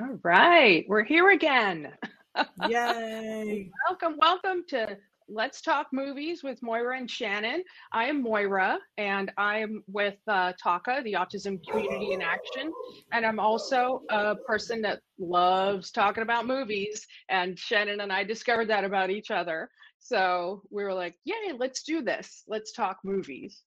[0.00, 1.92] All right, we're here again.
[2.68, 3.68] Yay!
[3.88, 4.96] welcome, welcome to
[5.28, 7.64] Let's Talk Movies with Moira and Shannon.
[7.90, 12.72] I am Moira, and I'm with uh, TACA, the Autism Community in Action,
[13.10, 17.04] and I'm also a person that loves talking about movies.
[17.28, 21.82] And Shannon and I discovered that about each other, so we were like, "Yay, let's
[21.82, 22.44] do this!
[22.46, 23.64] Let's talk movies."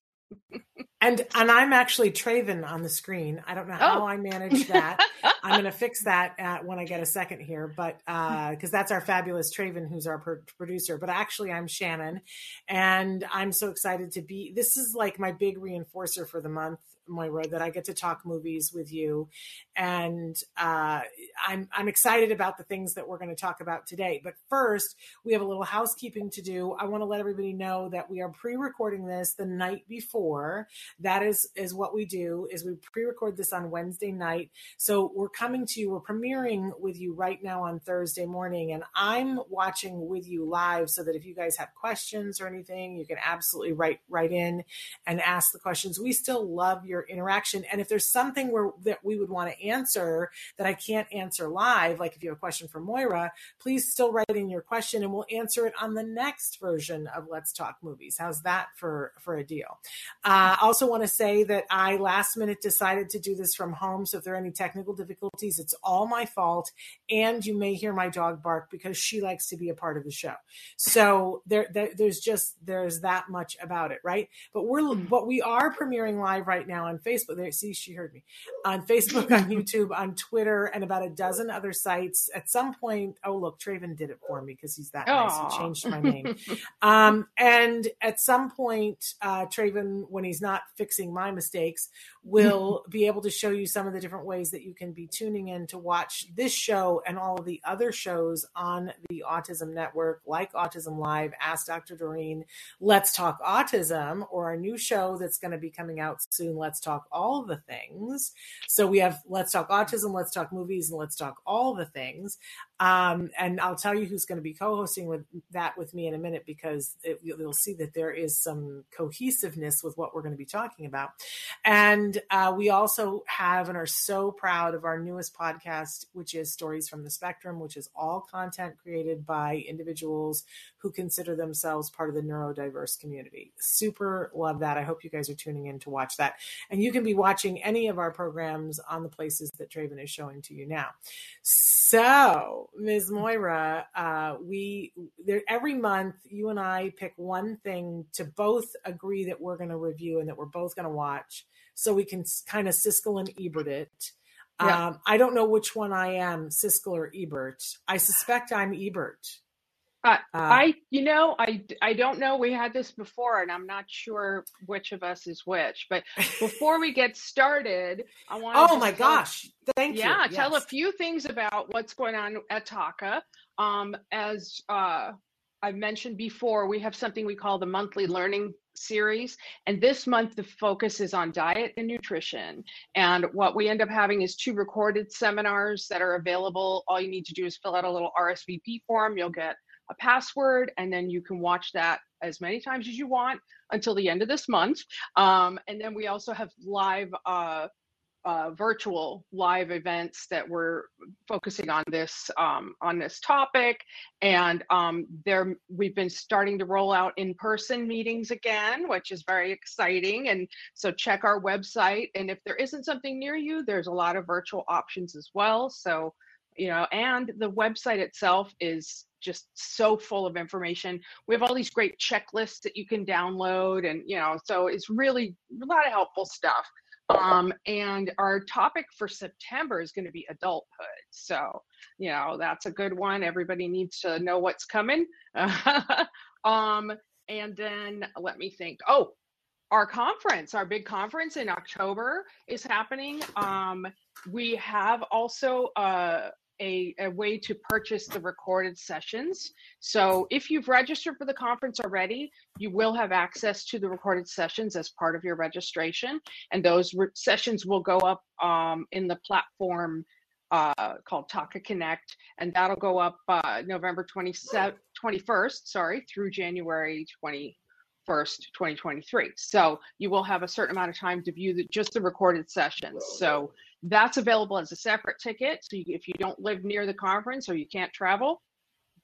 [1.01, 3.41] And and I'm actually Traven on the screen.
[3.47, 4.05] I don't know how oh.
[4.05, 5.03] I managed that.
[5.43, 8.71] I'm going to fix that at, when I get a second here, but because uh,
[8.71, 10.97] that's our fabulous Traven, who's our per- producer.
[10.97, 12.21] But actually, I'm Shannon,
[12.67, 14.53] and I'm so excited to be.
[14.55, 16.79] This is like my big reinforcer for the month
[17.11, 19.29] Moira, that I get to talk movies with you,
[19.75, 21.01] and uh,
[21.47, 24.21] I'm I'm excited about the things that we're going to talk about today.
[24.23, 26.73] But first, we have a little housekeeping to do.
[26.73, 30.67] I want to let everybody know that we are pre-recording this the night before.
[30.99, 32.47] That is is what we do.
[32.51, 34.51] Is we pre-record this on Wednesday night.
[34.77, 35.91] So we're coming to you.
[35.91, 40.89] We're premiering with you right now on Thursday morning, and I'm watching with you live
[40.89, 44.63] so that if you guys have questions or anything, you can absolutely write write in
[45.05, 45.99] and ask the questions.
[45.99, 47.63] We still love your interaction.
[47.71, 51.47] And if there's something where that we would want to answer that I can't answer
[51.47, 55.03] live, like if you have a question for Moira, please still write in your question
[55.03, 58.17] and we'll answer it on the next version of Let's Talk Movies.
[58.19, 59.79] How's that for for a deal?
[60.23, 63.53] Uh, I uh, also want to say that I last minute decided to do this
[63.55, 64.05] from home.
[64.05, 66.71] So if there are any technical difficulties, it's all my fault.
[67.09, 70.03] And you may hear my dog bark because she likes to be a part of
[70.03, 70.33] the show.
[70.77, 74.29] So there, there there's just there's that much about it, right?
[74.53, 77.37] But we're what we are premiering live right now on Facebook.
[77.37, 78.23] There, see, she heard me
[78.65, 82.29] on Facebook, on YouTube, on Twitter, and about a dozen other sites.
[82.33, 85.27] At some point, oh look, Traven did it for me because he's that Aww.
[85.27, 85.53] nice.
[85.53, 86.35] He changed my name.
[86.81, 91.89] um, and at some point, uh, Traven, when he's not fixing my mistakes,
[92.23, 95.07] will be able to show you some of the different ways that you can be
[95.07, 99.73] tuning in to watch this show and all of the other shows on the Autism
[99.73, 101.95] Network, like Autism Live, Ask Dr.
[101.95, 102.45] Doreen,
[102.79, 106.70] Let's Talk Autism, or our new show that's going to be coming out soon, Let's
[106.79, 108.31] Talk All the Things.
[108.67, 112.37] So we have Let's Talk Autism, Let's Talk Movies, and Let's Talk All the Things.
[112.81, 116.15] Um, and I'll tell you who's going to be co-hosting with that with me in
[116.15, 120.33] a minute because it, you'll see that there is some cohesiveness with what we're going
[120.33, 121.11] to be talking about.
[121.63, 126.51] And uh, we also have and are so proud of our newest podcast, which is
[126.51, 130.43] Stories from the Spectrum, which is all content created by individuals
[130.79, 133.53] who consider themselves part of the neurodiverse community.
[133.59, 134.79] Super love that.
[134.79, 136.39] I hope you guys are tuning in to watch that.
[136.71, 140.09] And you can be watching any of our programs on the places that Traven is
[140.09, 140.87] showing to you now.
[141.43, 143.11] So Ms.
[143.11, 144.93] Moira, uh, we
[145.25, 149.69] there every month you and I pick one thing to both agree that we're going
[149.69, 153.19] to review and that we're both going to watch, so we can kind of Siskel
[153.19, 154.11] and Ebert it.
[154.59, 154.87] Yeah.
[154.87, 157.63] Um, I don't know which one I am, Siskel or Ebert.
[157.87, 159.39] I suspect I'm Ebert.
[160.03, 162.37] Uh, uh, I, you know, I, I don't know.
[162.37, 165.87] We had this before, and I'm not sure which of us is which.
[165.89, 166.03] But
[166.39, 168.57] before we get started, I want.
[168.57, 169.49] oh my tell, gosh!
[169.75, 170.31] Thank yeah, you.
[170.31, 173.21] Yeah, tell a few things about what's going on at TACA.
[173.59, 175.11] Um, as uh,
[175.61, 179.37] I've mentioned before, we have something we call the monthly learning series.
[179.67, 182.63] And this month, the focus is on diet and nutrition.
[182.95, 186.83] And what we end up having is two recorded seminars that are available.
[186.87, 189.17] All you need to do is fill out a little RSVP form.
[189.17, 189.55] You'll get
[189.91, 193.39] a password, and then you can watch that as many times as you want
[193.71, 194.79] until the end of this month.
[195.15, 197.67] Um, and then we also have live uh,
[198.23, 200.83] uh, virtual live events that we're
[201.27, 203.81] focusing on this um, on this topic,
[204.21, 209.51] and um, there we've been starting to roll out in-person meetings again, which is very
[209.51, 210.29] exciting.
[210.29, 214.15] And so check our website, and if there isn't something near you, there's a lot
[214.15, 215.69] of virtual options as well.
[215.69, 216.13] So
[216.57, 220.99] you know, and the website itself is just so full of information.
[221.27, 224.89] We have all these great checklists that you can download, and you know, so it's
[224.89, 226.65] really a lot of helpful stuff.
[227.09, 230.87] Um, and our topic for September is going to be adulthood.
[231.09, 231.61] So,
[231.97, 233.23] you know, that's a good one.
[233.23, 235.05] Everybody needs to know what's coming.
[236.43, 236.93] um,
[237.27, 238.79] and then let me think.
[238.87, 239.11] Oh,
[239.71, 243.21] our conference, our big conference in October is happening.
[243.37, 243.87] Um,
[244.29, 246.29] we have also uh,
[246.61, 249.51] a, a way to purchase the recorded sessions.
[249.79, 254.27] So if you've registered for the conference already, you will have access to the recorded
[254.27, 256.21] sessions as part of your registration.
[256.51, 260.05] And those re- sessions will go up um, in the platform
[260.51, 267.05] uh, called TACA Connect, and that'll go up uh, November 27, 21st, sorry, through January
[267.23, 267.55] 21st,
[268.07, 269.31] 2023.
[269.37, 272.51] So you will have a certain amount of time to view the, just the recorded
[272.51, 273.03] sessions.
[273.17, 275.59] So that's available as a separate ticket.
[275.63, 278.41] So you, if you don't live near the conference or you can't travel,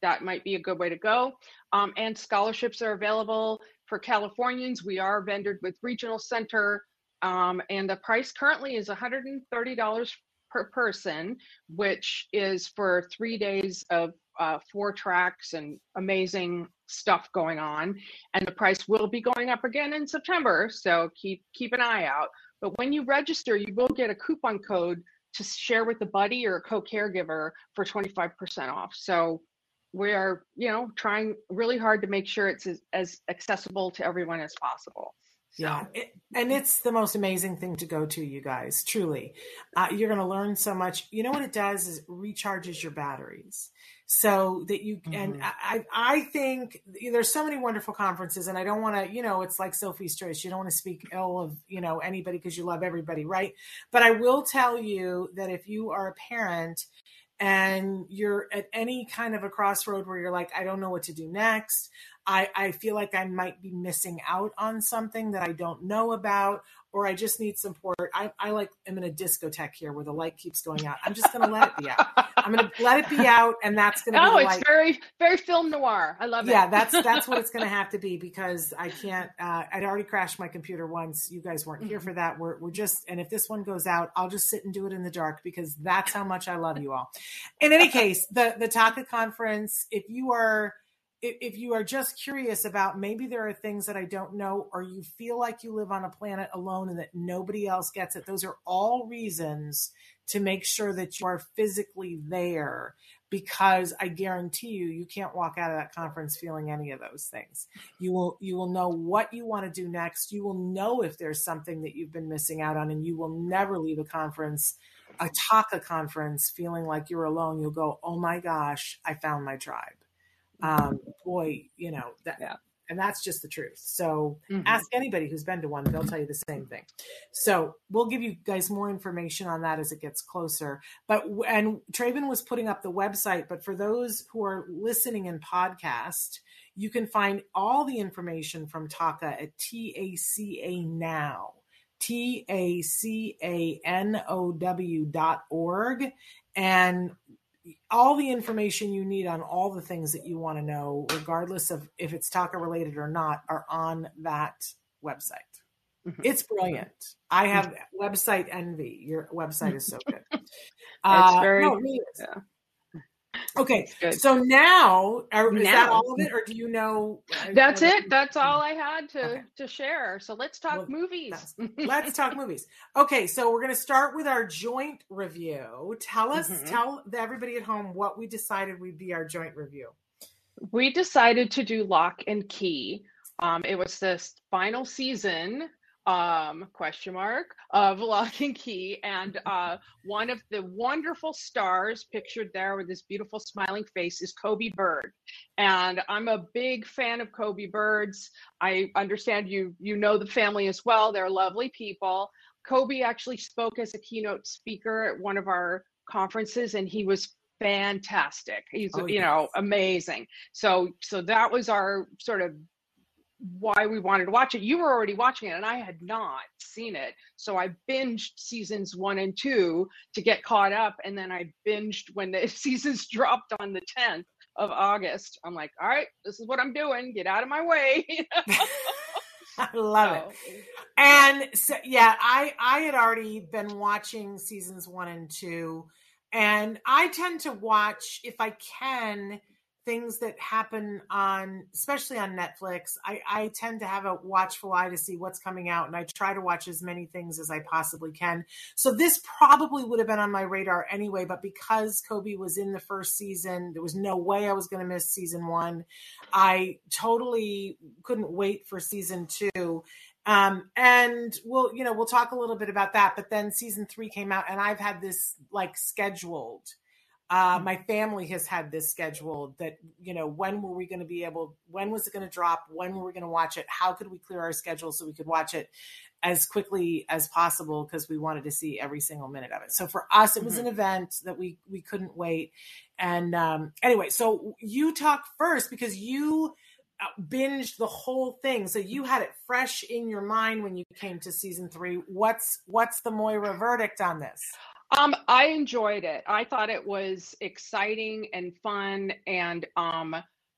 [0.02, 1.34] that might be a good way to go.
[1.74, 4.84] Um, and scholarships are available for Californians.
[4.84, 6.84] We are vendored with Regional Center,
[7.22, 10.12] um, and the price currently is $130
[10.52, 11.38] per person,
[11.70, 17.96] which is for three days of uh, four tracks and amazing stuff going on.
[18.34, 22.06] And the price will be going up again in September, so keep keep an eye
[22.06, 22.30] out.
[22.62, 25.04] But when you register, you will get a coupon code
[25.36, 28.94] to share with a buddy or a co-caregiver for 25% off.
[28.96, 29.42] So
[29.94, 34.06] we are, you know, trying really hard to make sure it's as, as accessible to
[34.06, 35.14] everyone as possible.
[35.52, 35.64] So.
[35.64, 38.84] Yeah, it, and it's the most amazing thing to go to, you guys.
[38.84, 39.34] Truly,
[39.76, 41.08] uh, you're going to learn so much.
[41.10, 43.72] You know what it does is recharges your batteries
[44.10, 45.14] so that you mm-hmm.
[45.14, 46.82] and I I think
[47.12, 50.16] there's so many wonderful conferences and I don't want to you know it's like Sophie's
[50.16, 50.44] choice.
[50.44, 53.54] You don't want to speak ill of you know anybody because you love everybody right?
[53.92, 56.86] But I will tell you that if you are a parent
[57.40, 61.04] and you're at any kind of a crossroad where you're like I don't know what
[61.04, 61.90] to do next.
[62.26, 66.12] I, I feel like I might be missing out on something that I don't know
[66.12, 66.64] about,
[66.98, 68.10] or I just need support.
[68.12, 70.98] I, I like am in a discotheque here where the light keeps going out.
[71.06, 72.08] I'm just gonna let it be out.
[72.36, 74.18] I'm gonna let it be out, and that's gonna.
[74.20, 74.64] Oh, be it's light.
[74.66, 76.18] very very film noir.
[76.20, 76.52] I love it.
[76.54, 79.30] Yeah, that's that's what it's gonna have to be because I can't.
[79.40, 81.30] Uh, I'd already crashed my computer once.
[81.32, 82.40] You guys weren't here for that.
[82.40, 84.92] We're we're just, and if this one goes out, I'll just sit and do it
[84.92, 87.12] in the dark because that's how much I love you all.
[87.62, 89.86] In any case, the the TACA conference.
[89.92, 90.74] If you are
[91.22, 94.84] if you are just curious about maybe there are things that I don't know, or
[94.84, 98.26] you feel like you live on a planet alone and that nobody else gets it,
[98.26, 99.92] those are all reasons
[100.28, 102.96] to make sure that you are physically there
[103.30, 107.26] because I guarantee you you can't walk out of that conference feeling any of those
[107.26, 107.68] things.
[108.00, 110.32] You will you will know what you want to do next.
[110.32, 113.30] You will know if there's something that you've been missing out on and you will
[113.30, 114.76] never leave a conference
[115.20, 117.60] a TACA conference feeling like you're alone.
[117.60, 119.97] You'll go, "Oh my gosh, I found my tribe."
[120.62, 122.38] Um, boy, you know that.
[122.40, 122.56] Yeah.
[122.90, 123.74] And that's just the truth.
[123.76, 124.64] So mm-hmm.
[124.66, 126.86] ask anybody who's been to one; they'll tell you the same thing.
[127.34, 130.82] So we'll give you guys more information on that as it gets closer.
[131.06, 133.50] But and Traven was putting up the website.
[133.50, 136.40] But for those who are listening in podcast,
[136.78, 141.54] you can find all the information from TACA at TACA now.
[142.00, 146.06] T A C A N O W dot org.
[146.56, 147.12] And
[147.92, 151.72] all the information you need on all the things that you want to know, regardless
[151.72, 154.66] of if it's TACA related or not, are on that
[155.04, 155.34] website.
[156.08, 156.22] Mm-hmm.
[156.24, 157.16] It's brilliant.
[157.30, 159.04] I have website envy.
[159.06, 160.22] Your website is so good.
[161.04, 162.40] Uh, it's very, no, really yeah.
[163.58, 167.22] Okay, so now, are, now, is that all of it, or do you know?
[167.32, 168.10] Uh, that's it.
[168.10, 169.42] That's all I had to okay.
[169.58, 170.20] to share.
[170.20, 171.56] So let's talk well, movies.
[171.78, 172.68] let's talk movies.
[172.96, 175.98] Okay, so we're going to start with our joint review.
[176.00, 176.66] Tell us, mm-hmm.
[176.66, 179.90] tell everybody at home what we decided would be our joint review.
[180.72, 183.04] We decided to do Locke and Key.
[183.40, 185.70] Um, it was the final season
[186.08, 192.50] um, question mark of Locke and Key, and uh, one of the wonderful stars pictured
[192.54, 195.12] there with this beautiful smiling face is Coby Bird,
[195.58, 198.32] and I'm a big fan of Coby Birds.
[198.62, 201.12] I understand you you know the family as well.
[201.12, 202.32] They're lovely people.
[202.68, 207.36] Coby actually spoke as a keynote speaker at one of our conferences, and he was
[207.60, 208.64] fantastic.
[208.72, 210.28] He's oh, you know amazing.
[210.54, 212.54] So so that was our sort of
[213.60, 214.62] why we wanted to watch it.
[214.62, 217.14] You were already watching it, and I had not seen it.
[217.36, 222.06] So I binged seasons one and two to get caught up, and then I binged
[222.14, 224.26] when the seasons dropped on the 10th
[224.56, 225.40] of August.
[225.44, 227.14] I'm like, all right, this is what I'm doing.
[227.14, 228.06] Get out of my way.
[229.60, 230.66] I love so, it.
[230.98, 235.86] And so, yeah, I I had already been watching seasons one and two,
[236.32, 239.40] and I tend to watch if I can
[239.88, 244.90] things that happen on especially on netflix I, I tend to have a watchful eye
[244.90, 247.60] to see what's coming out and i try to watch as many things as i
[247.60, 248.44] possibly can
[248.76, 252.74] so this probably would have been on my radar anyway but because coby was in
[252.74, 255.86] the first season there was no way i was going to miss season one
[256.34, 259.86] i totally couldn't wait for season two
[260.26, 263.14] um, and we'll, you know, we'll talk a little bit about that.
[263.16, 266.74] But then season three came out, and I've had this like scheduled
[267.30, 271.06] uh, my family has had this scheduled that, you know, when were we going to
[271.06, 272.64] be able, when was it going to drop?
[272.70, 273.66] When were we going to watch it?
[273.68, 275.70] How could we clear our schedule so we could watch it
[276.24, 277.84] as quickly as possible?
[277.84, 279.74] Because we wanted to see every single minute of it.
[279.74, 280.68] So for us, it was mm-hmm.
[280.68, 282.54] an event that we, we couldn't wait.
[282.98, 286.56] And um, anyway, so you talk first because you
[287.02, 288.68] uh, binged the whole thing.
[288.68, 291.96] So you had it fresh in your mind when you came to season three.
[292.08, 294.50] What's, what's the Moira verdict on this?
[294.96, 296.24] Um, I enjoyed it.
[296.28, 300.16] I thought it was exciting and fun, and um,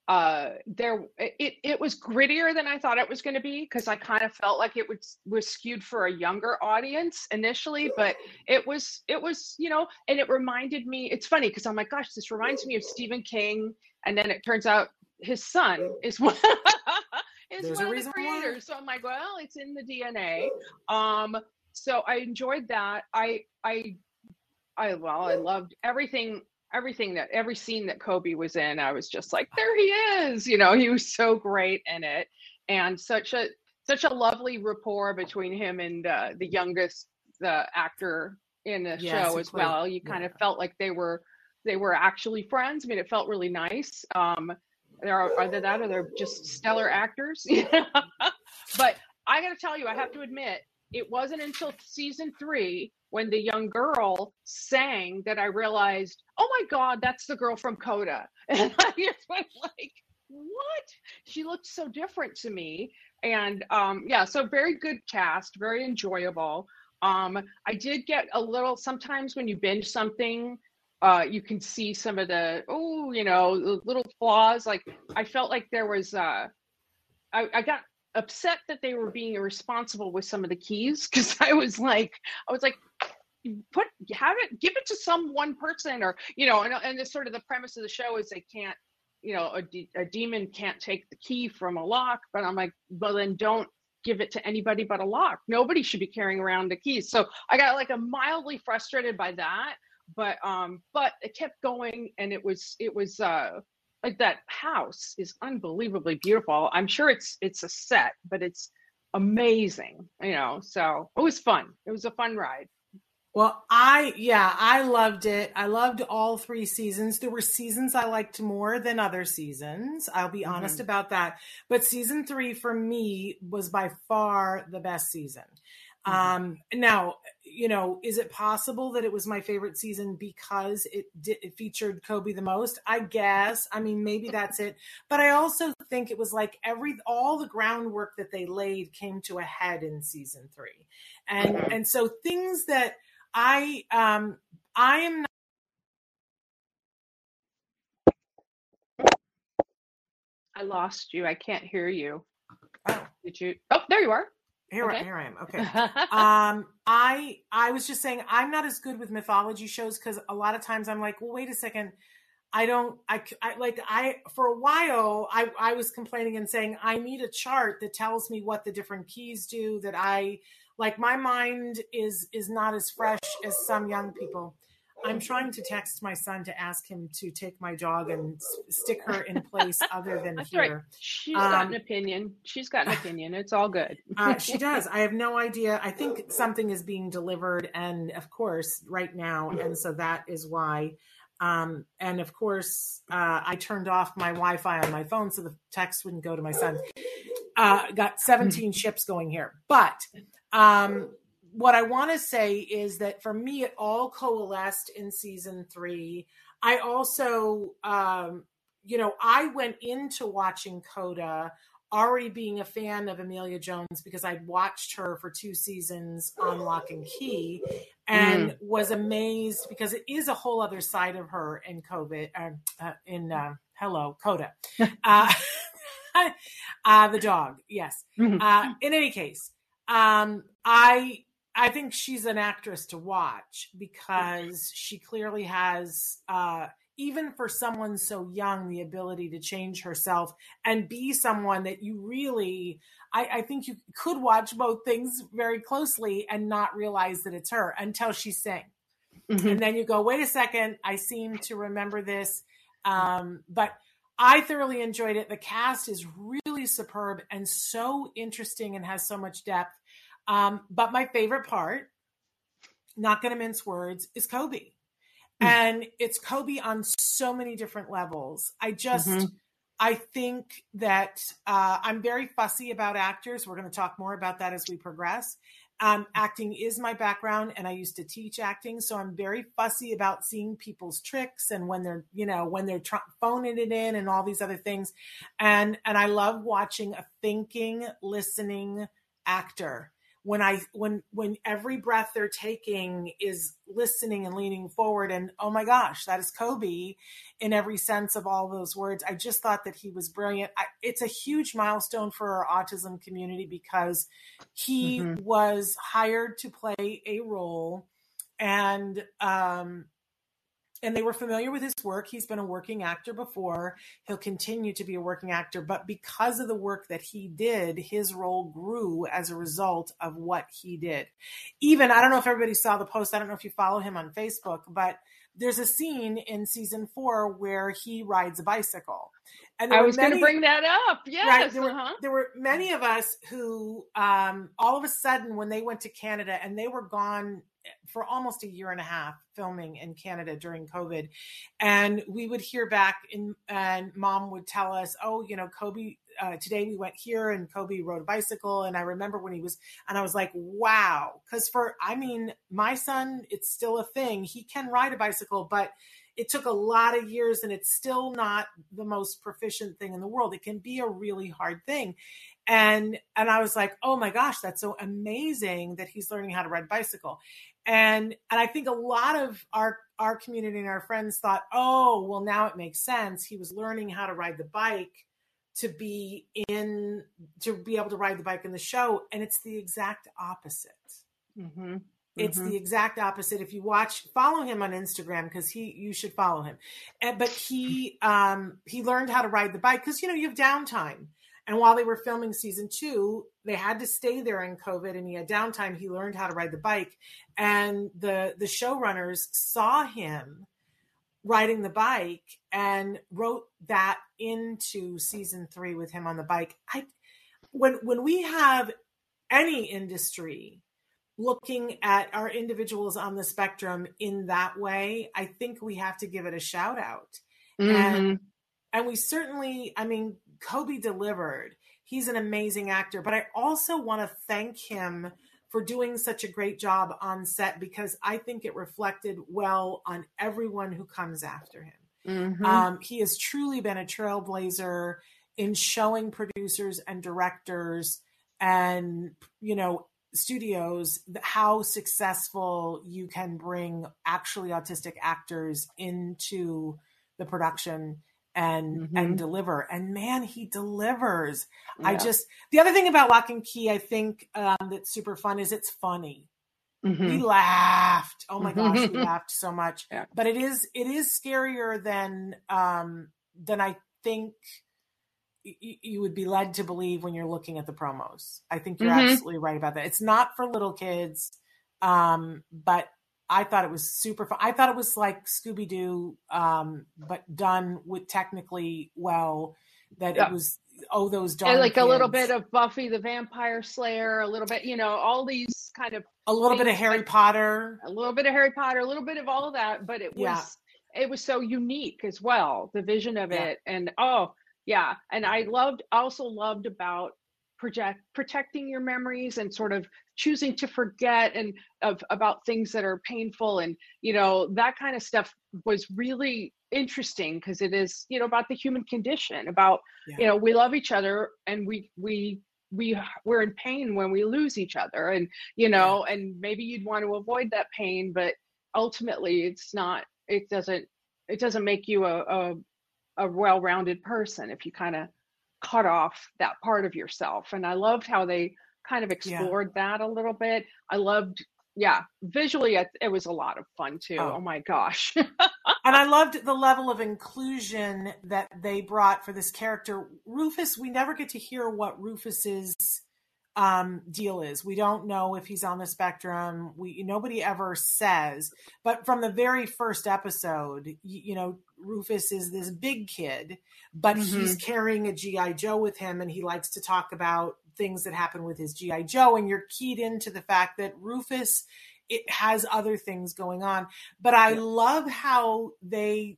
[0.08, 3.88] uh, there it it was grittier than I thought it was going to be because
[3.88, 8.16] I kind of felt like it was was skewed for a younger audience initially, but
[8.48, 11.10] it was it was you know, and it reminded me.
[11.12, 13.74] It's funny because I'm like, gosh, this reminds me of Stephen King,
[14.06, 14.90] and then it turns out
[15.22, 16.36] his son is one.
[17.52, 18.68] is There's one of the creators.
[18.68, 18.74] Why.
[18.74, 20.50] So I'm like, well, it's in the DNA.
[20.88, 21.36] Um,
[21.74, 23.04] so I enjoyed that.
[23.14, 23.96] I I
[24.80, 26.42] I well, I loved everything
[26.74, 30.48] everything that every scene that Coby was in, I was just like, there he is.
[30.48, 32.28] You know, he was so great in it,
[32.68, 33.48] and such a
[33.84, 37.08] such a lovely rapport between him and uh, the youngest
[37.40, 39.88] the actor in the yes, show as well.
[39.88, 40.28] You kind yeah.
[40.28, 41.24] of felt like they were
[41.66, 42.86] they were actually friends.
[42.86, 44.06] I mean, it felt really nice.
[44.16, 44.52] Um,
[45.02, 47.46] there are either that or they're just stellar actors.
[48.78, 48.96] but
[49.28, 53.30] I got to tell you, I have to admit, it wasn't until season three when
[53.30, 58.28] the young girl sang that I realized, oh my God, that's the girl from Coda.
[58.50, 59.92] And I just went like,
[60.28, 60.88] what?
[61.26, 62.92] She looked so different to me.
[63.24, 66.68] And um, yeah, so very good cast, very enjoyable.
[67.02, 67.38] Um,
[67.68, 70.58] I did get a little, sometimes when you binge something,
[71.02, 73.52] uh, you can see some of the, oh, you know,
[73.86, 74.66] little flaws.
[74.66, 74.84] Like
[75.16, 76.48] I felt like there was, uh,
[77.32, 77.82] I, I got
[78.16, 82.14] upset that they were being irresponsible with some of the keys because I was like,
[82.48, 82.78] I was like,
[83.72, 87.06] put have it, give it to some one person, or you know, and and the
[87.06, 88.76] sort of the premise of the show is they can't,
[89.22, 92.56] you know, a, de- a demon can't take the key from a lock, but I'm
[92.56, 93.68] like, well then don't
[94.04, 95.40] give it to anybody but a lock.
[95.48, 97.10] Nobody should be carrying around the keys.
[97.10, 99.76] So I got like a mildly frustrated by that,
[100.16, 103.60] but um, but it kept going, and it was it was uh
[104.04, 106.70] like that house is unbelievably beautiful.
[106.72, 108.72] I'm sure it's it's a set, but it's
[109.14, 110.60] amazing, you know.
[110.62, 111.74] So it was fun.
[111.86, 112.68] It was a fun ride.
[113.34, 115.52] Well, I yeah, I loved it.
[115.56, 117.20] I loved all three seasons.
[117.20, 120.10] There were seasons I liked more than other seasons.
[120.14, 120.52] I'll be mm-hmm.
[120.52, 121.38] honest about that.
[121.70, 125.44] But season 3 for me was by far the best season.
[126.08, 126.14] Mm-hmm.
[126.14, 127.16] Um now,
[127.52, 131.56] you know, is it possible that it was my favorite season because it did, it
[131.56, 132.80] featured Coby the most?
[132.86, 133.68] I guess.
[133.72, 134.78] I mean, maybe that's it.
[135.10, 139.22] But I also think it was like every all the groundwork that they laid came
[139.22, 140.70] to a head in season 3.
[141.28, 141.72] And mm-hmm.
[141.72, 142.96] and so things that
[143.34, 144.38] I um
[144.76, 145.30] I am not
[150.56, 151.26] I lost you.
[151.26, 152.24] I can't hear you.
[152.90, 153.08] Oh.
[153.24, 153.56] Did you?
[153.72, 154.26] Oh, there you are.
[154.72, 155.04] Here, okay.
[155.04, 155.36] here I am.
[155.44, 155.60] Okay.
[156.12, 160.36] um, I I was just saying I'm not as good with mythology shows because a
[160.36, 161.92] lot of times I'm like, well, wait a second.
[162.52, 163.00] I don't.
[163.08, 163.80] I, I like.
[163.88, 167.94] I for a while I I was complaining and saying I need a chart that
[167.94, 169.80] tells me what the different keys do.
[169.82, 170.40] That I
[170.78, 174.56] like my mind is is not as fresh as some young people
[175.06, 178.40] i'm trying to text my son to ask him to take my dog and
[178.70, 180.62] stick her in place other than That's here.
[180.62, 180.82] Right.
[181.00, 182.34] she's um, got an opinion.
[182.44, 183.34] She's got an opinion.
[183.34, 183.98] It's all good.
[184.18, 184.86] Uh, she does.
[184.88, 185.80] I have no idea.
[185.82, 189.50] I think something is being delivered and of course right now.
[189.52, 190.96] And so that is why.
[191.40, 195.42] Um, and of course, uh, I turned off my Wi Fi on my phone so
[195.42, 196.80] the text wouldn't go to my son.
[197.56, 199.54] Uh, got 17 ships going here.
[199.70, 199.96] But
[200.52, 201.10] um,
[201.52, 206.28] what I want to say is that for me, it all coalesced in season three.
[206.62, 208.44] I also, um,
[208.86, 211.52] you know, I went into watching Coda
[211.92, 216.60] already being a fan of Emilia Jones because I'd watched her for two seasons on
[216.60, 217.64] Locke and Key
[218.08, 218.58] and mm.
[218.62, 222.94] was amazed because it is a whole other side of her in COVID, uh, uh,
[223.06, 224.54] in uh, Hello, Coda.
[225.04, 225.32] Uh,
[226.86, 228.04] uh, the dog, yes.
[228.18, 228.42] Mm-hmm.
[228.42, 229.52] Uh, in any case,
[229.88, 231.24] um, I
[231.56, 236.68] I think she's an actress to watch because she clearly has uh,
[237.00, 240.34] even for someone so young, the ability to change herself
[240.66, 242.82] and be someone that you really,
[243.14, 247.52] I, I, think you could watch both things very closely and not realize that it's
[247.52, 248.66] her until she sang.
[249.32, 249.48] Mm-hmm.
[249.48, 252.44] And then you go, wait a second, I seem to remember this.
[252.84, 253.72] Um, but
[254.18, 255.30] I thoroughly enjoyed it.
[255.30, 259.74] The cast is really superb and so interesting and has so much depth.
[260.30, 261.90] Um, but my favorite part,
[262.96, 264.74] not going to mince words, is Coby.
[265.42, 265.48] Mm.
[265.48, 268.54] and it's Coby on so many different levels.
[268.60, 269.26] I just, mm-hmm.
[269.80, 273.48] I think that uh, I'm very fussy about actors.
[273.48, 275.38] We're going to talk more about that as we progress.
[275.82, 279.94] Um, acting is my background, and I used to teach acting, so I'm very fussy
[279.94, 283.96] about seeing people's tricks and when they're, you know, when they're tr- phoning it in
[283.96, 284.92] and all these other things.
[285.40, 288.88] And and I love watching a thinking, listening
[289.26, 289.94] actor
[290.30, 295.50] when i when when every breath they're taking is listening and leaning forward and oh
[295.50, 296.98] my gosh that is coby
[297.40, 300.66] in every sense of all those words i just thought that he was brilliant I,
[300.84, 304.08] it's a huge milestone for our autism community because
[304.54, 305.24] he mm-hmm.
[305.24, 307.88] was hired to play a role
[308.40, 309.86] and um
[310.82, 312.08] and they were familiar with his work.
[312.08, 313.76] He's been a working actor before.
[314.06, 317.78] He'll continue to be a working actor, but because of the work that he did,
[317.78, 321.08] his role grew as a result of what he did.
[321.62, 323.80] Even, I don't know if everybody saw the post, I don't know if you follow
[323.80, 325.00] him on Facebook, but
[325.36, 329.12] there's a scene in season four where he rides a bicycle.
[329.60, 331.02] And I was going to bring that up.
[331.06, 331.28] Yes.
[331.28, 331.92] Right, there, uh-huh.
[331.92, 335.82] were, there, were, many of us who, um, all of a sudden, when they went
[335.82, 337.42] to Canada and they were gone
[337.88, 341.10] for almost a year and a half filming in Canada during COVID.
[341.60, 345.98] And we would hear back in, and mom would tell us, oh, you know, Coby,
[346.22, 348.64] uh, today we went here and Coby rode a bicycle.
[348.64, 351.22] And I remember when he was, and I was like, wow.
[351.30, 354.24] Cause for, I mean, my son, it's still a thing.
[354.24, 355.72] He can ride a bicycle, but
[356.18, 360.02] it took a lot of years and it's still not the most proficient thing in
[360.02, 360.34] the world.
[360.34, 361.96] It can be a really hard thing
[362.50, 366.42] and and i was like oh my gosh that's so amazing that he's learning how
[366.42, 367.20] to ride bicycle
[367.70, 372.04] and and i think a lot of our our community and our friends thought oh
[372.10, 375.06] well now it makes sense he was learning how to ride the bike
[375.56, 377.04] to be in
[377.40, 380.72] to be able to ride the bike in the show and it's the exact opposite
[381.38, 381.78] mm-hmm.
[382.18, 382.50] It's mm-hmm.
[382.50, 383.40] the exact opposite.
[383.40, 386.58] If you watch, follow him on Instagram because he, you should follow him.
[387.02, 390.28] And, but he, um, he learned how to ride the bike because you know you
[390.28, 391.06] have downtime.
[391.48, 395.08] And while they were filming season two, they had to stay there in COVID and
[395.08, 395.76] he had downtime.
[395.76, 396.96] He learned how to ride the bike.
[397.36, 400.46] And the the showrunners saw him
[401.24, 406.56] riding the bike and wrote that into season three with him on the bike.
[406.72, 406.86] I
[407.50, 408.72] when when we have
[409.32, 410.62] any industry
[411.18, 416.08] looking at our individuals on the spectrum in that way, I think we have to
[416.08, 417.20] give it a shout out.
[417.60, 417.76] Mm-hmm.
[417.76, 418.20] And
[418.74, 421.56] and we certainly, I mean, Coby delivered.
[421.90, 425.12] He's an amazing actor, but I also want to thank him
[425.48, 430.06] for doing such a great job on set because I think it reflected well on
[430.20, 431.74] everyone who comes after him.
[432.08, 432.46] Mm-hmm.
[432.46, 434.98] Um, he has truly been a trailblazer
[435.36, 438.02] in showing producers and directors
[438.40, 446.78] and you know studios how successful you can bring actually autistic actors into
[447.18, 447.98] the production
[448.36, 448.98] and mm-hmm.
[448.98, 451.48] and deliver and man he delivers
[451.80, 451.90] yeah.
[451.90, 455.40] i just the other thing about Locke and Key i think um, that's super fun
[455.40, 456.28] is it's funny
[456.86, 457.06] mm-hmm.
[457.06, 460.06] we laughed oh my gosh we laughed so much yeah.
[460.14, 463.10] but it is it is scarier than um
[463.44, 464.34] than i think
[465.44, 468.80] y- you would be led to believe when you're looking at the promos i think
[468.80, 469.10] you're mm-hmm.
[469.10, 471.32] absolutely right about that it's not for little kids
[471.82, 472.88] um but
[473.30, 474.40] I thought it was super fun.
[474.42, 479.56] I thought it was like Scooby Doo, um, but done with technically well.
[479.98, 480.28] That yeah.
[480.28, 480.60] it was
[480.92, 481.84] oh those darn and like kids.
[481.84, 485.72] a little bit of Buffy the Vampire Slayer, a little bit you know all these
[485.76, 488.80] kind of a little bit of Harry like, Potter, a little bit of Harry Potter,
[488.80, 490.58] a little bit of all of that, but it was
[490.96, 491.02] yeah.
[491.02, 492.70] it was so unique as well.
[492.74, 493.46] The vision of yeah.
[493.46, 494.34] it and oh
[494.66, 497.14] yeah, and I loved also loved about
[497.58, 499.88] project protecting your memories and sort of
[500.20, 504.94] choosing to forget and of about things that are painful and you know that kind
[504.96, 509.80] of stuff was really interesting because it is you know about the human condition about
[510.10, 510.18] yeah.
[510.20, 512.38] you know we love each other and we we
[512.72, 516.14] we we're in pain when we lose each other and you know yeah.
[516.14, 518.34] and maybe you'd want to avoid that pain but
[518.76, 520.86] ultimately it's not it doesn't
[521.30, 522.54] it doesn't make you a a,
[523.20, 525.08] a well-rounded person if you kind of
[525.64, 528.54] cut off that part of yourself and i loved how they
[528.90, 529.98] kind of explored yeah.
[529.98, 534.00] that a little bit i loved yeah visually it, it was a lot of fun
[534.04, 535.26] too oh, oh my gosh and
[535.86, 541.14] i loved the level of inclusion that they brought for this character rufus we never
[541.14, 543.02] get to hear what rufus's
[543.60, 544.64] um, deal is.
[544.64, 546.72] We don't know if he's on the spectrum.
[546.78, 548.52] We nobody ever says.
[548.86, 553.58] But from the very first episode, you, you know, Rufus is this big kid,
[553.94, 554.40] but mm-hmm.
[554.40, 558.14] he's carrying a GI Joe with him, and he likes to talk about things that
[558.14, 559.36] happen with his GI Joe.
[559.36, 561.66] And you're keyed into the fact that Rufus
[562.10, 563.88] it has other things going on.
[564.20, 566.38] But I love how they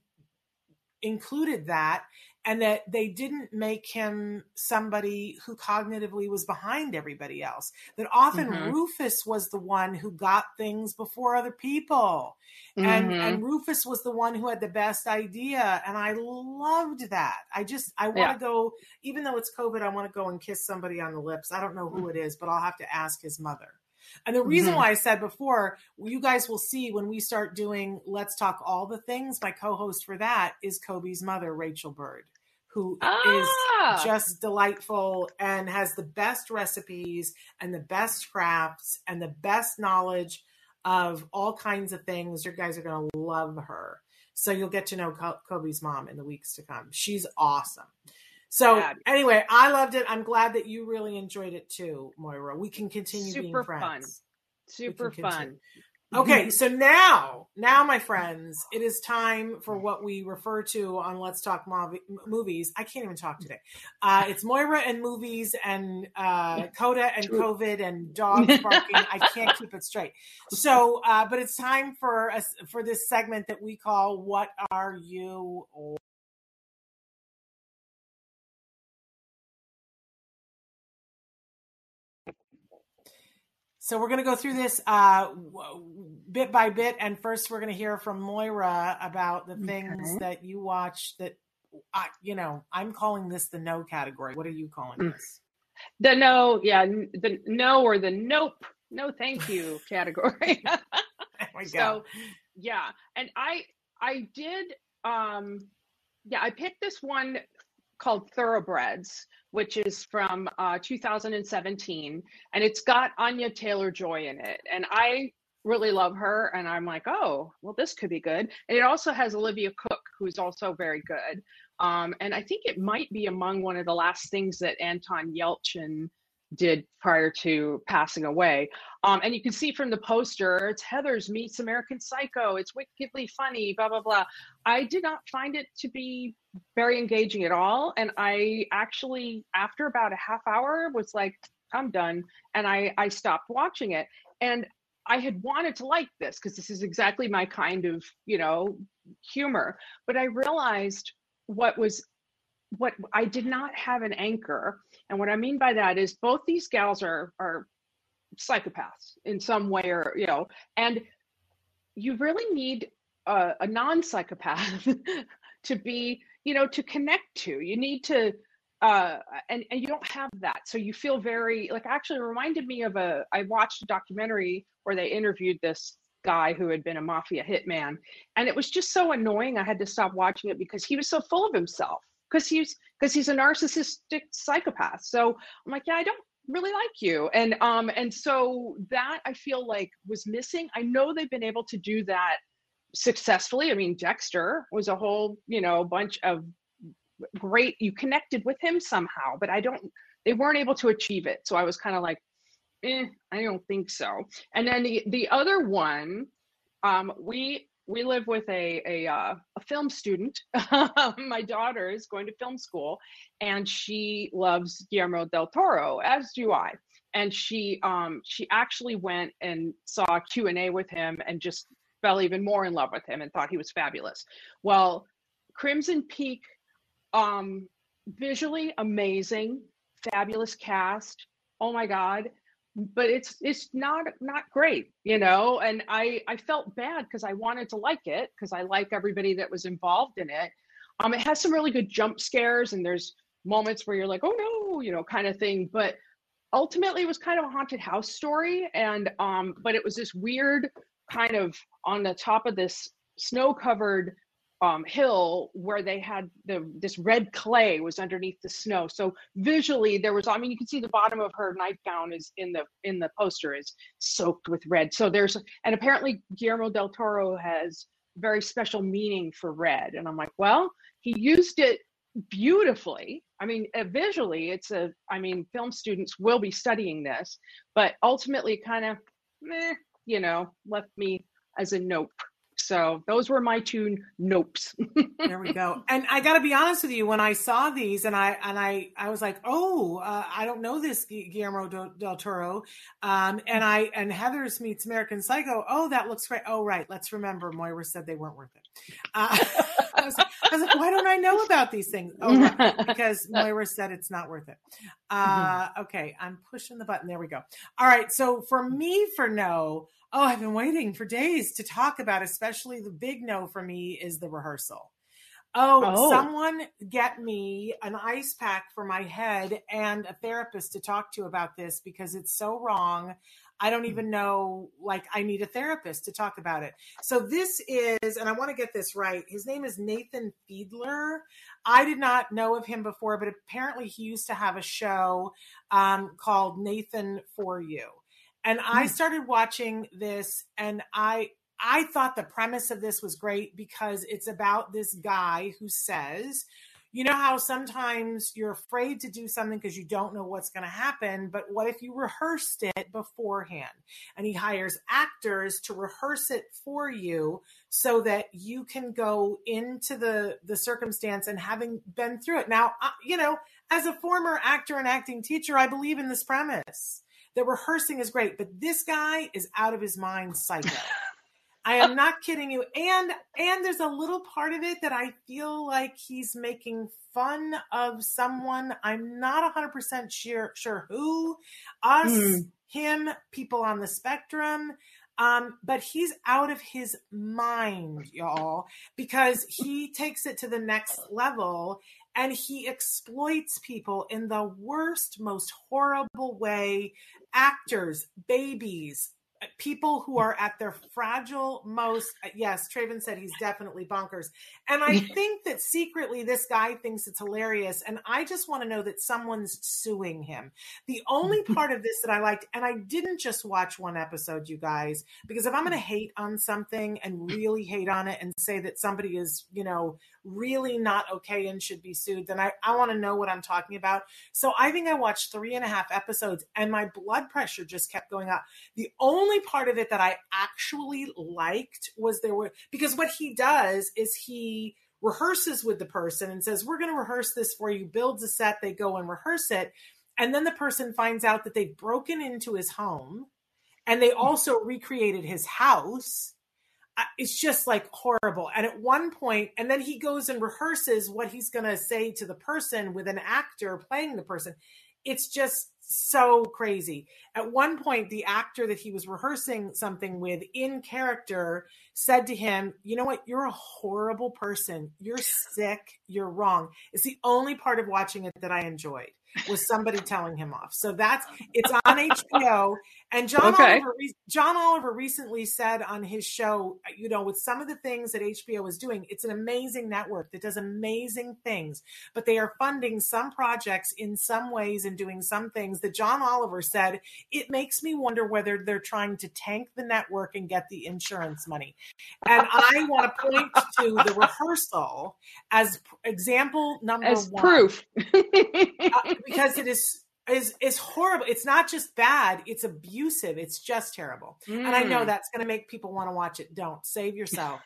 [1.02, 2.04] included that
[2.46, 7.72] and that they didn't make him somebody who cognitively was behind everybody else.
[7.98, 8.72] That often mm-hmm.
[8.72, 12.38] Rufus was the one who got things before other people.
[12.78, 12.88] Mm-hmm.
[12.88, 17.38] And and Rufus was the one who had the best idea and I loved that.
[17.56, 18.50] I just I want to yeah.
[18.50, 18.74] go
[19.04, 21.52] even though it's covid I want to go and kiss somebody on the lips.
[21.52, 22.10] I don't know who mm.
[22.10, 23.70] it is, but I'll have to ask his mother.
[24.26, 24.78] And the reason mm-hmm.
[24.78, 28.86] why I said before, you guys will see when we start doing Let's Talk All
[28.86, 32.24] the Things, my co host for that is Coby's mother, Rachel Bird,
[32.68, 33.98] who ah.
[33.98, 39.80] is just delightful and has the best recipes and the best crafts and the best
[39.80, 40.44] knowledge
[40.86, 42.46] of all kinds of things.
[42.46, 44.00] You guys are going to love her.
[44.34, 45.16] So you'll get to know
[45.50, 46.88] Coby's mom in the weeks to come.
[46.92, 47.84] She's awesome.
[48.52, 50.06] So anyway, I loved it.
[50.10, 52.58] I'm glad that you really enjoyed it too, Moira.
[52.58, 53.82] We can continue Super being friends.
[53.82, 54.04] Fun.
[54.68, 55.58] Super fun.
[56.14, 61.20] Okay, so now, now, my friends, it is time for what we refer to on
[61.20, 62.74] Let's Talk Mov- Movies.
[62.76, 63.60] I can't even talk today.
[64.02, 68.98] Uh, it's Moira and movies and uh, Coda and COVID and dogs barking.
[69.10, 70.12] I can't keep it straight.
[70.50, 74.94] So, uh, but it's time for us for this segment that we call "What Are
[74.94, 75.66] You?"
[83.92, 85.32] So we're going to go through this uh,
[86.32, 90.20] bit by bit, and first we're going to hear from Moira about the things okay.
[90.20, 91.16] that you watch.
[91.20, 91.38] That
[91.94, 94.34] I, you know, I'm calling this the no category.
[94.34, 95.12] What are you calling mm.
[95.12, 95.42] this?
[96.00, 100.64] The no, yeah, the no or the nope, no, thank you category.
[101.66, 102.06] so,
[102.56, 103.66] yeah, and I,
[104.02, 104.68] I did,
[105.04, 105.68] um,
[106.24, 107.40] yeah, I picked this one
[108.02, 114.62] called Thoroughbreds, which is from uh, 2017, and it's got Anya Taylor Joy in it,
[114.72, 115.32] and I
[115.64, 118.50] really love her, and I'm like, oh, well, this could be good.
[118.68, 121.44] And it also has Olivia Cooke, who's also very good,
[121.80, 125.34] um, and I think it might be among one of the last things that Anton
[125.36, 126.10] Yelchin
[126.56, 128.70] did prior to passing away.
[129.04, 132.58] Um, and you can see from the poster, it's Heathers meets American Psycho.
[132.58, 134.26] It's wickedly funny, blah, blah, blah.
[134.66, 136.36] I did not find it to be
[136.76, 137.94] very engaging at all.
[137.98, 141.36] And I actually, after about a half hour, was like,
[141.74, 142.24] I'm done.
[142.54, 144.08] And I, I stopped watching it.
[144.42, 144.66] And
[145.08, 148.78] I had wanted to like this because this is exactly my kind of, you know,
[149.34, 149.78] humor.
[150.08, 151.12] But I realized
[151.48, 152.06] what was
[152.78, 154.80] what I did not have an anchor.
[155.10, 157.68] And what I mean by that is both these gals are are
[158.38, 161.02] psychopaths in some way or you know, and
[161.96, 162.90] you really need
[163.26, 164.88] a, a non-psychopath
[165.64, 167.60] to be, you know, to connect to.
[167.60, 168.34] You need to
[168.82, 172.82] uh, and and you don't have that so you feel very like actually reminded me
[172.82, 177.02] of a i watched a documentary where they interviewed this guy who had been a
[177.02, 177.96] mafia hitman
[178.38, 181.08] and it was just so annoying i had to stop watching it because he was
[181.08, 182.02] so full of himself
[182.32, 185.04] because he's because he's a narcissistic psychopath.
[185.04, 187.30] So I'm like, yeah, I don't really like you.
[187.34, 190.70] And um and so that I feel like was missing.
[190.76, 192.38] I know they've been able to do that
[192.94, 193.72] successfully.
[193.72, 196.44] I mean, Dexter was a whole, you know, bunch of
[197.38, 199.82] great you connected with him somehow, but I don't
[200.26, 201.42] they weren't able to achieve it.
[201.46, 202.20] So I was kind of like,
[202.84, 204.24] eh, I don't think so.
[204.56, 206.28] And then the the other one,
[206.84, 210.40] um, we we live with a a, uh, a film student.
[210.72, 213.00] My daughter is going to film school,
[213.42, 216.74] and she loves Guillermo del Toro, as do I.
[217.14, 221.68] And she um she actually went and saw Q and A with him, and just
[222.02, 224.26] fell even more in love with him, and thought he was fabulous.
[224.64, 225.06] Well,
[225.54, 226.42] Crimson Peak,
[227.14, 227.68] um,
[228.08, 229.62] visually amazing,
[230.12, 231.28] fabulous cast.
[231.60, 232.30] Oh my God,
[232.76, 237.34] but it's it's not not great you know and i i felt bad because i
[237.34, 240.52] wanted to like it because i like everybody that was involved in it
[241.04, 244.36] um it has some really good jump scares and there's moments where you're like oh
[244.38, 245.96] no you know kind of thing but
[246.54, 250.14] ultimately it was kind of a haunted house story and um but it was this
[250.14, 250.70] weird
[251.12, 254.16] kind of on the top of this snow covered
[254.62, 258.88] um, hill where they had the this red clay was underneath the snow.
[258.88, 260.28] So visually, there was.
[260.28, 263.10] I mean, you can see the bottom of her nightgown is in the in the
[263.18, 264.94] poster is soaked with red.
[264.94, 269.94] So there's and apparently Guillermo del Toro has very special meaning for red.
[269.94, 271.80] And I'm like, well, he used it
[272.30, 273.24] beautifully.
[273.40, 274.92] I mean, uh, visually, it's a.
[275.10, 277.40] I mean, film students will be studying this,
[277.74, 278.98] but ultimately, kind of,
[280.06, 281.26] you know, left me
[281.62, 282.12] as a nope.
[282.58, 284.76] So those were my two nopes.
[285.18, 285.84] there we go.
[285.90, 288.58] And I got to be honest with you, when I saw these, and I and
[288.58, 292.64] I I was like, oh, uh, I don't know this Guillermo del, Toro,
[293.02, 295.66] um, and I and Heathers meets American Psycho.
[295.68, 296.42] Oh, that looks great.
[296.46, 296.86] Oh, right.
[296.90, 298.94] Let's remember, Moira said they weren't worth it.
[299.16, 299.28] Uh,
[299.96, 302.14] I, was, I, was, like, why don't I know about these things?
[302.22, 304.58] Oh, right, because Moira said it's not worth it.
[305.10, 307.08] Uh, okay, I'm pushing the button.
[307.08, 307.42] There we go.
[307.80, 308.12] All right.
[308.12, 312.82] So for me, for no oh, I've been waiting for days to talk about, especially
[312.82, 314.92] the big no for me is the rehearsal.
[315.54, 320.80] Oh, oh, someone get me an ice pack for my head and a therapist to
[320.80, 323.16] talk to about this because it's so wrong.
[323.60, 326.74] I don't even know, like, I need a therapist to talk about it.
[327.04, 329.24] So, this is, and I want to get this right.
[329.28, 331.22] His name is Nathan Fielder.
[331.66, 335.34] I did not know of him before, but apparently he used to have a show
[335.70, 337.90] um, called Nathan for You
[338.44, 338.88] and I hmm.
[338.88, 341.32] started watching this and I
[341.64, 346.46] I thought the premise of this was great because it's about this guy who says,
[346.94, 350.64] you know how sometimes you're afraid to do something because you don't know what's going
[350.64, 353.70] to happen, but what if you rehearsed it beforehand?
[354.18, 359.96] And he hires actors to rehearse it for you so that you can go into
[359.96, 362.50] the the circumstance and having been through it.
[362.50, 363.38] Now, uh, you know,
[363.70, 367.04] as a former actor and acting teacher, I believe in this premise
[367.36, 370.70] the rehearsing is great, but this guy is out of his mind psycho.
[371.66, 372.64] I am not kidding you.
[372.76, 377.54] And and there's a little part of it that I feel like he's making fun
[377.72, 378.76] of someone.
[378.84, 381.38] I'm not 100% sure sure who.
[381.84, 382.48] Us, mm.
[382.68, 384.74] him, people on the spectrum.
[385.18, 388.66] Um, but he's out of his mind, y'all,
[388.96, 391.80] because he takes it to the next level
[392.16, 396.94] and he exploits people in the worst, most horrible way.
[397.34, 399.12] Actors, babies,
[399.58, 404.28] people who are at their fragile most uh, yes traven said he's definitely bonkers
[404.70, 408.70] and i think that secretly this guy thinks it's hilarious and i just want to
[408.70, 410.52] know that someone's suing him
[410.88, 414.48] the only part of this that i liked and i didn't just watch one episode
[414.48, 418.18] you guys because if i'm going to hate on something and really hate on it
[418.22, 422.40] and say that somebody is you know really not okay and should be sued, then
[422.40, 424.04] I, I want to know what I'm talking about.
[424.32, 427.92] So I think I watched three and a half episodes and my blood pressure just
[427.92, 428.44] kept going up.
[428.76, 433.34] The only part of it that I actually liked was there were, because what he
[433.34, 437.72] does is he, rehearses with the person and says, We're going to rehearse this for
[437.72, 439.74] you, builds a set, they go and rehearse it.
[440.20, 443.26] And then the person finds out that they've broken into his home
[443.88, 444.20] and they hmm.
[444.20, 446.36] also recreated his house
[447.18, 448.50] it's just like horrible.
[448.56, 452.12] And at one point, and then he goes and rehearses what he's going to say
[452.14, 454.56] to the person with an actor playing the person.
[455.06, 457.08] It's just so crazy.
[457.36, 462.36] At one point, the actor that he was rehearsing something with in character said to
[462.36, 463.24] him, You know what?
[463.26, 464.92] You're a horrible person.
[465.00, 466.00] You're sick.
[466.08, 466.70] You're wrong.
[466.94, 469.12] It's the only part of watching it that I enjoyed
[469.50, 470.74] was somebody telling him off.
[470.74, 472.76] So that's it's on HBO.
[473.14, 473.74] And John okay.
[473.74, 473.96] Oliver,
[474.30, 478.22] John Oliver recently said on his show, you know, with some of the things that
[478.22, 483.02] HBO is doing, it's an amazing network that does amazing things, but they are funding
[483.02, 487.84] some projects in some ways and doing some things that John Oliver said it makes
[487.84, 491.76] me wonder whether they're trying to tank the network and get the insurance money.
[492.28, 495.18] And I want to point to the rehearsal
[495.52, 497.42] as example number as one.
[497.42, 497.84] proof.
[497.98, 501.26] uh, because it is is is horrible.
[501.28, 503.38] It's not just bad; it's abusive.
[503.38, 504.38] It's just terrible.
[504.48, 504.66] Mm.
[504.66, 505.06] And I know mm.
[505.06, 506.54] that's going to make people want to watch it.
[506.54, 507.62] Don't save yourself.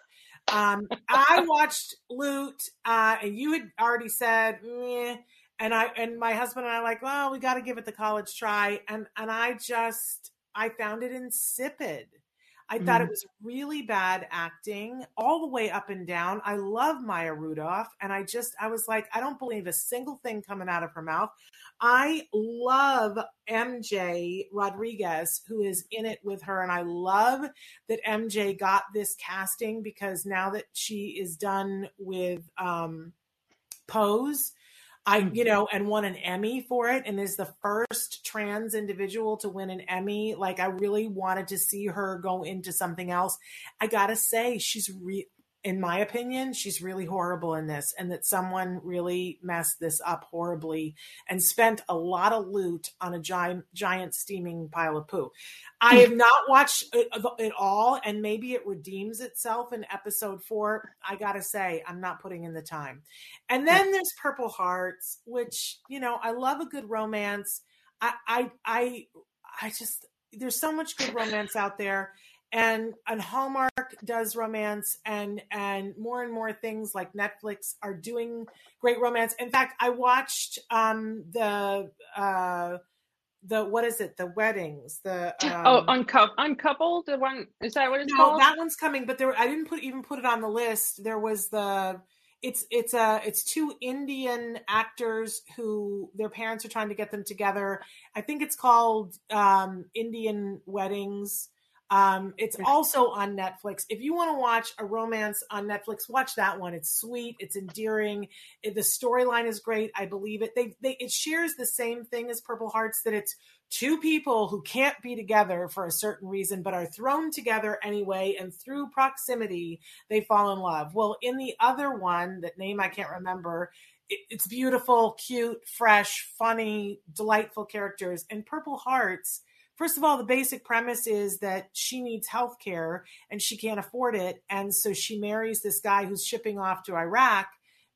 [0.52, 5.18] um, I watched Loot, uh, and you had already said, Meh.
[5.60, 7.92] and I and my husband and I like, well, we got to give it the
[7.92, 12.08] college try, and and I just I found it insipid.
[12.70, 12.86] I mm.
[12.86, 13.12] thought it mm.
[13.12, 16.42] was really bad acting all the way up and down.
[16.44, 20.20] I love Maya Rudolph, and I just, I was like, I don't believe a single
[20.24, 21.30] thing coming out of her mouth.
[21.82, 23.18] I love
[23.50, 26.62] MJ Rodriguez, who is in it with her.
[26.62, 27.46] And I love
[27.90, 33.12] that MJ got this casting because now that she is done with um,
[33.88, 34.54] Pose,
[35.06, 35.48] I, you mm-hmm.
[35.48, 39.70] know, and won an Emmy for it and is the first trans individual to win
[39.70, 40.34] an Emmy.
[40.36, 43.38] Like, I really wanted to see her go into something else.
[43.80, 45.28] I gotta say, she's re-
[45.66, 50.24] in my opinion, she's really horrible in this, and that someone really messed this up
[50.30, 50.94] horribly
[51.28, 55.32] and spent a lot of loot on a giant, giant steaming pile of poo.
[55.82, 56.18] I have hmm.
[56.18, 60.92] not watched uh, uh, it, it all, and maybe it redeems itself in episode four.
[61.04, 63.02] I gotta say, I'm not putting in the time.
[63.50, 67.62] And then there's Purple Hearts, which you know I love a good romance.
[68.00, 69.08] I, I, I,
[69.64, 72.12] I just there's so much good romance out there
[72.52, 78.46] and and Hallmark does romance and and more and more things like Netflix are doing
[78.80, 79.34] great romance.
[79.40, 82.78] In fact, I watched um the uh
[83.48, 84.18] the what is it?
[84.18, 85.00] The weddings.
[85.04, 87.06] The oh, um, oh uncu- uncoupled.
[87.06, 88.42] The one is that what it's no, called?
[88.42, 91.04] that one's coming, but there I didn't put even put it on the list.
[91.04, 92.02] There was the
[92.42, 97.24] it's it's a it's two Indian actors who their parents are trying to get them
[97.24, 97.82] together.
[98.16, 101.50] I think it's called um, Indian Weddings.
[101.92, 103.86] Um, it's also on Netflix.
[103.90, 106.74] If you want to watch a romance on Netflix, watch that one.
[106.74, 108.28] It's sweet, it's endearing.
[108.64, 109.92] It, the storyline is great.
[109.96, 110.56] I believe it.
[110.56, 113.36] They, they it shares the same thing as Purple Hearts that it's
[113.70, 118.36] two people who can't be together for a certain reason but are thrown together anyway
[118.40, 120.96] and through proximity they fall in love.
[120.96, 123.72] Well, in the other one, that name I can't remember,
[124.10, 128.26] it, it's beautiful, cute, fresh, funny, delightful characters.
[128.30, 129.42] And Purple Hearts
[129.76, 133.80] first of all, the basic premise is that she needs health care and she can't
[133.80, 134.44] afford it.
[134.50, 137.48] And so she marries this guy who's shipping off to Iraq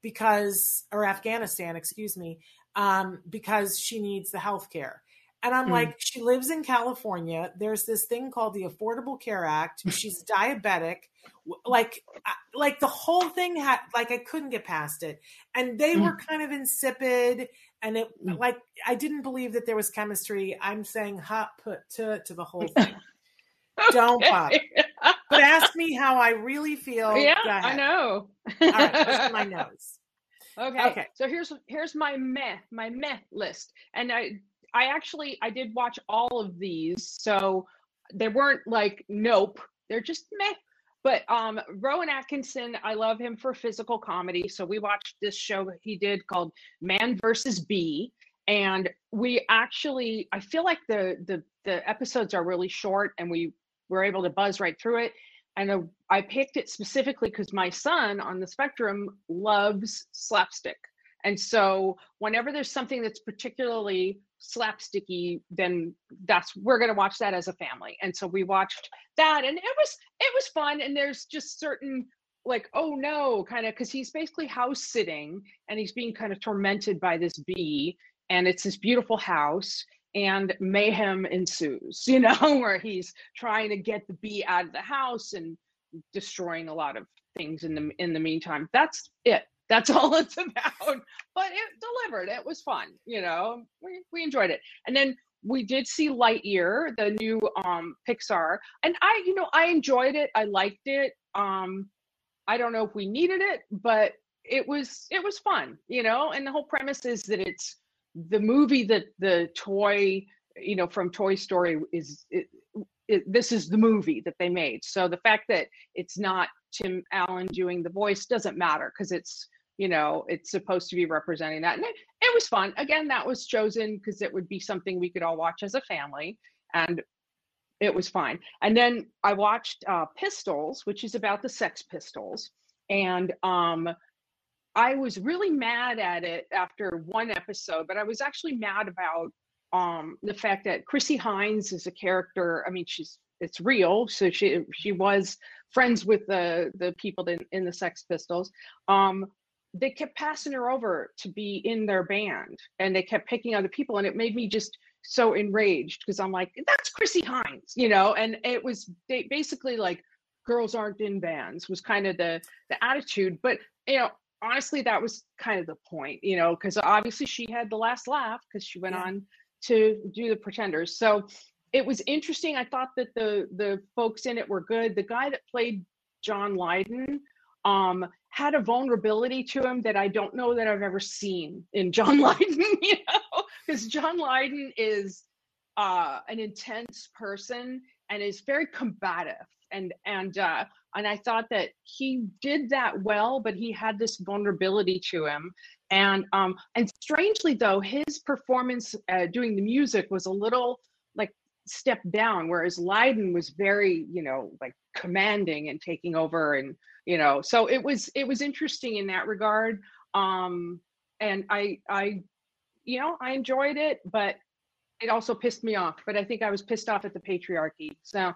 [0.01, 2.39] because, or Afghanistan, excuse me,
[2.75, 5.01] um, because she needs the health care.
[5.41, 5.71] And I'm mm.
[5.71, 7.53] like, she lives in California.
[7.57, 9.83] There's this thing called the Affordable Care Act.
[9.89, 11.03] She's diabetic.
[11.65, 12.03] Like,
[12.53, 15.21] like the whole thing had, like, I couldn't get past it.
[15.55, 16.03] And they mm.
[16.03, 17.47] were kind of insipid
[17.81, 18.37] and it mm.
[18.37, 20.57] like I didn't believe that there was chemistry.
[20.61, 22.95] I'm saying hot put to to the whole thing.
[23.91, 24.51] Don't pop.
[25.29, 27.15] But ask me how I really feel.
[27.15, 28.29] Yeah, I know.
[28.61, 29.99] All right, my nose.
[30.57, 30.87] Okay.
[30.87, 31.05] Okay.
[31.13, 34.31] So here's here's my meh my meh list, and I
[34.73, 37.65] I actually I did watch all of these, so
[38.13, 39.61] they weren't like nope.
[39.87, 40.53] They're just meh.
[41.03, 44.47] But um, Rowan Atkinson, I love him for physical comedy.
[44.47, 48.11] So we watched this show he did called Man versus Bee,
[48.47, 53.53] and we actually I feel like the the the episodes are really short, and we
[53.87, 55.13] were able to buzz right through it.
[55.55, 60.77] And uh, I picked it specifically because my son on the spectrum loves slapstick.
[61.23, 65.93] And so whenever there's something that's particularly slapsticky, then
[66.25, 67.97] that's we're gonna watch that as a family.
[68.01, 70.81] And so we watched that, and it was it was fun.
[70.81, 72.07] And there's just certain
[72.45, 76.39] like oh no kind of because he's basically house sitting and he's being kind of
[76.39, 77.97] tormented by this bee
[78.29, 79.83] and it's this beautiful house
[80.15, 84.79] and mayhem ensues you know where he's trying to get the bee out of the
[84.79, 85.57] house and
[86.13, 87.05] destroying a lot of
[87.37, 91.01] things in the in the meantime that's it that's all it's about.
[91.35, 92.29] But it delivered.
[92.29, 92.87] It was fun.
[93.05, 94.61] You know, we, we enjoyed it.
[94.87, 99.67] And then we did see Lightyear, the new um Pixar, and I, you know, I
[99.67, 100.29] enjoyed it.
[100.35, 101.13] I liked it.
[101.35, 101.89] Um,
[102.47, 106.31] I don't know if we needed it, but it was it was fun, you know.
[106.31, 107.77] And the whole premise is that it's
[108.15, 110.25] the movie that the toy,
[110.57, 112.25] you know, from Toy Story is.
[112.31, 112.47] It,
[113.07, 114.85] it, this is the movie that they made.
[114.85, 119.47] So the fact that it's not Tim Allen doing the voice doesn't matter because it's
[119.79, 121.77] you know it's supposed to be representing that.
[121.77, 122.73] And it, it was fun.
[122.77, 125.81] Again that was chosen because it would be something we could all watch as a
[125.81, 126.37] family
[126.75, 127.01] and
[127.79, 128.39] it was fine.
[128.61, 132.51] And then i watched uh, pistols which is about the sex pistols
[132.89, 133.89] and um
[134.75, 139.29] i was really mad at it after one episode but i was actually mad about
[139.71, 144.29] um the fact that Chrissie Hynde is a character i mean she's it's real so
[144.29, 145.37] she she was
[145.71, 148.51] friends with the the people in, in the sex pistols.
[148.87, 149.25] Um
[149.73, 153.67] they kept passing her over to be in their band and they kept picking other
[153.67, 157.89] people and it made me just so enraged because i'm like that's Chrissie Hynde you
[157.89, 160.03] know and it was basically like
[160.45, 164.09] girls aren't in bands was kind of the the attitude but you know
[164.41, 168.07] honestly that was kind of the point you know because obviously she had the last
[168.07, 169.03] laugh because she went yeah.
[169.03, 169.21] on
[169.61, 171.25] to do the pretenders so
[171.71, 172.55] it was interesting.
[172.55, 174.95] I thought that the the folks in it were good.
[174.95, 175.85] The guy that played
[176.23, 177.21] John Lydon
[177.65, 181.91] um, had a vulnerability to him that I don't know that I've ever seen in
[181.91, 182.63] John Lydon.
[182.81, 185.23] You know, because John Lydon is
[185.77, 191.69] uh, an intense person and is very combative and and uh, and I thought that
[191.83, 195.51] he did that well, but he had this vulnerability to him,
[195.91, 200.79] and um and strangely though, his performance uh, doing the music was a little
[201.15, 201.31] like
[201.67, 206.75] stepped down, whereas Lydon was very you know like commanding and taking over, and
[207.09, 209.81] you know so it was it was interesting in that regard.
[210.13, 210.79] Um,
[211.19, 212.21] and I I
[212.83, 214.35] you know I enjoyed it, but
[215.01, 215.95] it also pissed me off.
[216.05, 217.97] But I think I was pissed off at the patriarchy.
[218.03, 218.33] So.